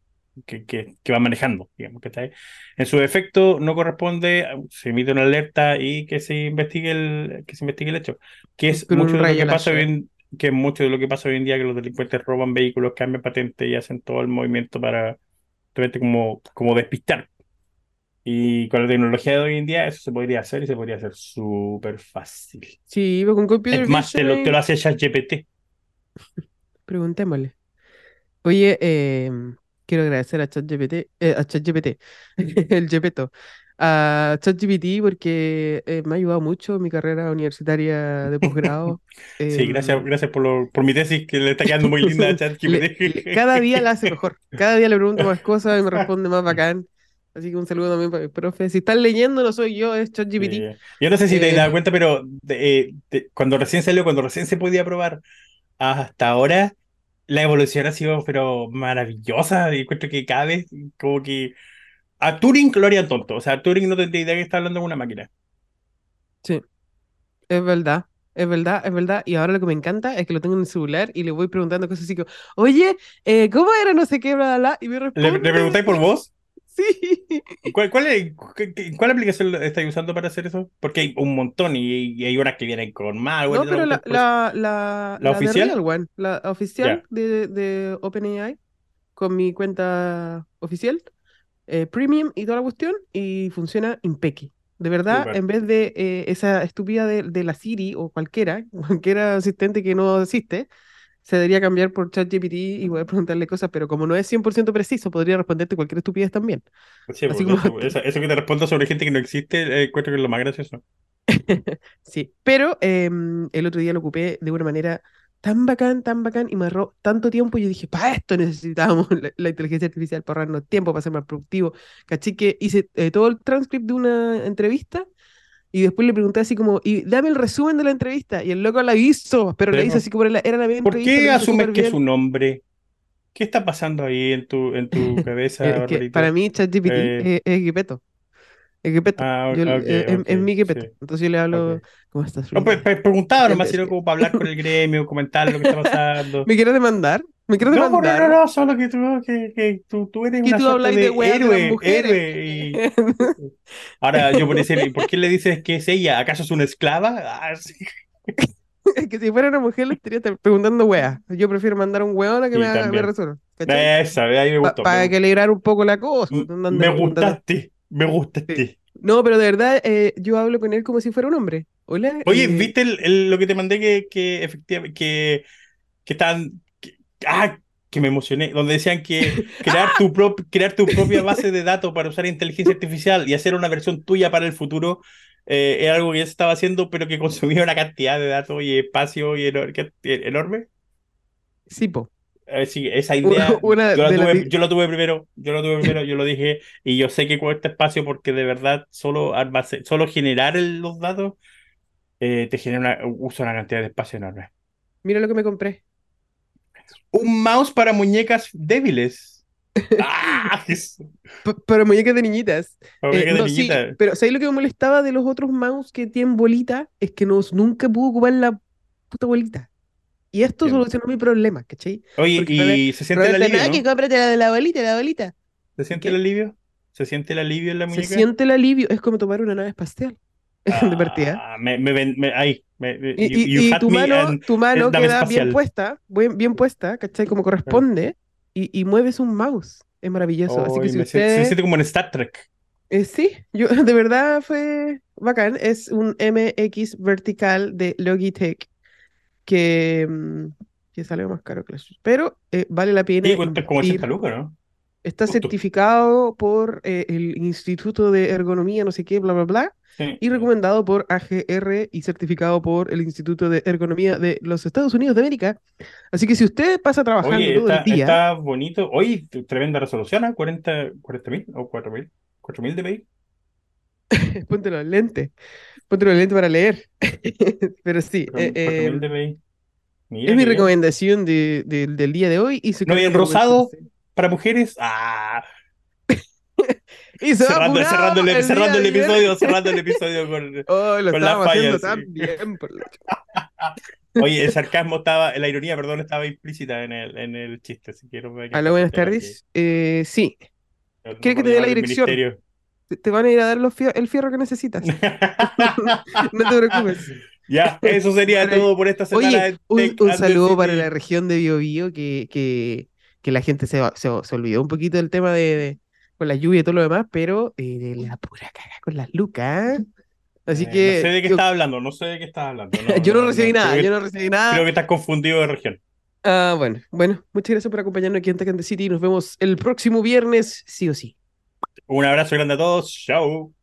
[0.44, 2.30] que, que, va manejando, digamos, que está ahí.
[2.76, 7.56] En su defecto no corresponde, se emite una alerta y que se investigue el, que
[7.56, 8.18] se investigue el hecho.
[8.56, 10.08] Que es mucho de lo que pasa hoy
[10.38, 13.22] que mucho de lo que pasa hoy en día, que los delincuentes roban vehículos, cambian
[13.22, 15.18] patente y hacen todo el movimiento para
[16.00, 17.28] como, como despistar.
[18.24, 20.96] Y con la tecnología de hoy en día eso se podría hacer y se podría
[20.96, 22.66] hacer súper fácil.
[22.84, 25.46] Sí, con computer Es más, te lo, te lo hace ChatGPT.
[26.84, 27.54] Preguntémosle.
[28.42, 29.30] Oye, eh,
[29.86, 32.00] quiero agradecer a ChatGPT, eh, a ChatGPT,
[32.70, 33.32] el Gepetto,
[33.78, 39.02] a ChatGPT porque eh, me ha ayudado mucho en mi carrera universitaria de posgrado.
[39.38, 42.28] sí, gracias, em, gracias por, lo, por mi tesis que le está quedando muy linda
[42.28, 43.34] a ChatGPT.
[43.34, 46.42] cada día la hace mejor, cada día le pregunto más cosas y me responde más
[46.42, 46.86] bacán.
[47.34, 48.70] Así que un saludo también para mi profe.
[48.70, 50.78] Si están leyendo, no soy yo, es ChatGPT.
[51.02, 52.94] yo no sé si te has dado eh, cuenta, pero eh,
[53.34, 55.20] cuando recién salió, cuando recién se podía probar,
[55.78, 56.72] hasta ahora,
[57.26, 59.74] la evolución ha sido pero maravillosa.
[59.74, 60.64] Y encuentro que cada vez,
[60.96, 61.52] como que
[62.18, 63.36] a Turing lo harían tonto.
[63.36, 65.30] O sea, Turing no tendría idea que está hablando con una máquina.
[66.42, 66.60] Sí,
[67.48, 68.06] es verdad.
[68.36, 69.22] Es verdad, es verdad.
[69.24, 71.30] Y ahora lo que me encanta es que lo tengo en el celular y le
[71.30, 72.94] voy preguntando cosas así como, oye,
[73.24, 74.78] eh, ¿cómo era no sé qué, bla, bla, bla?
[74.82, 75.32] Y me responde.
[75.32, 76.34] ¿Le, preguntáis por vos?
[76.66, 76.84] Sí.
[77.72, 78.34] ¿Cuál, cuál,
[78.98, 80.70] cuál aplicación estáis usando para hacer eso?
[80.80, 83.48] Porque hay un montón y, hay unas que vienen con más.
[83.48, 85.82] No, pero la, la, la, la, oficial.
[86.16, 88.58] la oficial de, de OpenAI,
[89.14, 91.02] con mi cuenta oficial,
[91.66, 94.50] eh, premium y toda la cuestión, y funciona impeque.
[94.78, 99.36] De verdad, en vez de eh, esa estúpida de, de, la Siri o cualquiera, cualquiera
[99.36, 100.68] asistente que no asiste,
[101.26, 105.10] se debería cambiar por ChatGPT y poder preguntarle cosas, pero como no es 100% preciso,
[105.10, 106.62] podría responderte cualquier estupidez también.
[107.12, 107.44] Sí, Así
[107.80, 110.38] eso, que te responda sobre gente que no existe, eh, encuentro que es lo más
[110.38, 110.84] gracioso.
[112.02, 115.02] sí, pero em, el otro día lo ocupé de una manera
[115.40, 119.08] tan bacán, tan bacán, y me ahorró tanto tiempo, y yo dije, para esto necesitábamos
[119.36, 121.72] la, inteligencia artificial, para ahorrarnos tiempo, para ser más productivo.
[122.06, 125.06] Caché que hice eh, todo el transcript de una entrevista
[125.76, 128.42] y después le pregunté así como, y dame el resumen de la entrevista.
[128.42, 131.30] Y el loco la hizo, pero le hizo así como era la misma ¿Por qué
[131.30, 132.62] asumes que es un hombre?
[133.34, 135.86] ¿Qué está pasando ahí en tu, en tu cabeza?
[136.12, 137.40] para mí, ChatGPT eh...
[137.44, 137.96] es, Gipeto.
[137.96, 138.00] Es
[138.92, 139.24] Gipeto.
[139.24, 140.86] Ah, es, mi Gipeto.
[141.00, 141.80] Entonces yo le hablo,
[142.10, 142.52] ¿cómo estás?
[142.52, 145.68] No, pues, pues preguntaba nomás, sino como para hablar con el gremio, comentar lo que
[145.68, 146.44] está pasando.
[146.46, 147.22] ¿Me quieres demandar?
[147.48, 148.20] ¿Me quieres demandar?
[148.20, 151.28] No, no, no, solo que tú, que, que tú, tú eres una suerte de, de
[151.28, 152.44] héroe, héroe.
[152.46, 152.72] Y...
[154.00, 156.18] Ahora yo por decir, ¿por qué le dices que es ella?
[156.18, 157.14] ¿Acaso es una esclava?
[157.18, 157.74] Ah, sí.
[158.94, 161.18] Es que si fuera una mujer le estaría preguntando weas.
[161.28, 163.36] Yo prefiero mandar un weón a que me, haga, me resuelva.
[163.58, 164.82] Esa, ahí me gustó.
[164.82, 166.34] Para equilibrar un poco la cosa.
[166.34, 168.78] Me gustaste, me gustaste.
[168.94, 171.66] No, pero de verdad, eh, yo hablo con él como si fuera un hombre.
[171.86, 172.20] Hola.
[172.26, 175.44] Oye, eh, ¿viste el, lo que te mandé que, que efectivamente que,
[176.04, 176.60] que están
[177.26, 177.58] ah,
[177.90, 180.12] que me emocioné, donde decían que crear tu,
[180.50, 184.30] crear tu propia base de datos para usar inteligencia artificial y hacer una versión tuya
[184.30, 185.00] para el futuro
[185.46, 188.62] eh, era algo que ya se estaba haciendo, pero que consumía una cantidad de datos
[188.62, 189.46] y espacio y
[190.02, 190.66] enorme.
[191.68, 192.10] Sí, po.
[192.46, 196.60] Eh, sí, esa idea yo, lo tuve, primero, yo lo tuve primero, yo lo dije,
[196.84, 199.32] y yo sé que cuesta espacio porque de verdad solo,
[199.84, 201.34] solo generar los datos
[202.20, 204.50] eh, te genera una, usa una cantidad de espacio enorme.
[205.02, 205.86] Mira lo que me compré
[207.10, 209.44] un mouse para muñecas débiles.
[210.00, 210.64] ¡Ah!
[211.66, 212.78] Para muñecas de niñitas.
[213.02, 216.88] Eh, pero ¿sabes lo que me molestaba de los otros mouse que tienen bolita?
[217.00, 218.60] Es que no, nunca pude ocupar la
[219.08, 219.70] puta bolita.
[220.36, 222.02] Y esto solucionó mi problema, ¿cachai?
[222.18, 223.58] Oye, ¿y se siente el alivio?
[223.72, 225.34] que cómprate la de la bolita, la bolita.
[225.76, 226.54] ¿Se siente el alivio?
[226.92, 228.06] ¿Se siente el alivio en la muñeca?
[228.06, 230.18] Se siente el alivio, es como tomar una nave espacial.
[230.66, 231.40] de partida.
[231.42, 232.62] Ah, me, me, ahí.
[232.78, 237.24] y, tu mano, tu mano queda bien puesta, bien, bien puesta, ¿cachai?
[237.24, 238.18] Como corresponde,
[238.52, 239.84] y, mueves un mouse.
[240.02, 240.66] Es maravilloso.
[240.66, 241.36] Así que si usted...
[241.38, 242.50] Se siente como en Star Trek.
[242.90, 245.56] Eh, sí, yo, de verdad fue bacán.
[245.58, 248.68] Es un MX vertical de Logitech
[249.46, 250.46] que, mm,
[250.92, 253.28] que sale más caro que la Pero eh, vale la pena.
[253.28, 254.56] Sí, como 80 lucas, ¿no?
[255.02, 259.74] Está certificado por eh, el Instituto de Ergonomía, no sé qué, bla, bla, bla
[260.20, 265.14] y recomendado por AGR y certificado por el Instituto de Ergonomía de los Estados Unidos
[265.14, 265.60] de América.
[266.12, 268.04] Así que si usted pasa trabajando todo el día.
[268.04, 268.88] Está bonito.
[268.90, 270.34] Oye, tremenda resolución, ¿eh?
[270.34, 270.90] 40
[271.30, 272.10] mil o 4 mil.
[272.40, 273.04] 4 mil de
[274.48, 275.30] Ponte los lentes.
[275.88, 276.88] Ponte los lentes para leer.
[277.82, 278.26] Pero sí.
[278.36, 279.36] Eh, eh.
[280.08, 282.60] Mira es mi recomendación de- de- del día de hoy.
[282.62, 283.70] Y se ¿No cambia rosado?
[284.14, 285.44] Para mujeres, ah,
[287.20, 288.96] Y se va cerrando, apurado cerrando el, el cerrando el ayer.
[288.96, 290.64] episodio, cerrando el episodio con.
[290.68, 292.06] Oh, lo con las estábamos haciendo fallas, tan sí.
[292.10, 292.56] bien.
[292.56, 292.90] por la-
[294.22, 297.92] Oye, el sarcasmo estaba, la ironía, perdón, estaba implícita en el, en el chiste.
[298.10, 299.44] Que no me Hola, buenas tardes.
[299.52, 300.50] Eh, sí, que-
[301.04, 302.06] no ¿Quiere que te dé la dirección?
[302.06, 302.40] ministerio.
[302.88, 304.84] Te, van a ir a dar los el fierro que necesitas.
[306.32, 307.12] No te preocupes.
[307.48, 309.28] ya, eso sería todo por esta semana.
[309.68, 310.56] Oye, un, saludo City.
[310.56, 312.88] para la región de Biobío que, que,
[313.22, 315.78] que la gente se, se, se olvidó un poquito del tema de, de-
[316.18, 319.80] con la lluvia y todo lo demás, pero eh, la pura caga con las lucas.
[320.46, 322.44] Así Eh, que no sé de qué yo, estás hablando, no sé de qué estás
[322.48, 322.78] hablando.
[323.02, 324.52] yo no recibí nada, que- yo no recibí nada.
[324.52, 325.80] Creo que estás confundido de región.
[326.24, 328.88] Ah, bueno, bueno, muchas gracias por acompañarnos aquí en Tech and the City.
[328.88, 331.16] Nos vemos el próximo viernes, sí o sí.
[331.88, 332.90] Un abrazo grande a todos.
[332.92, 333.55] Chao.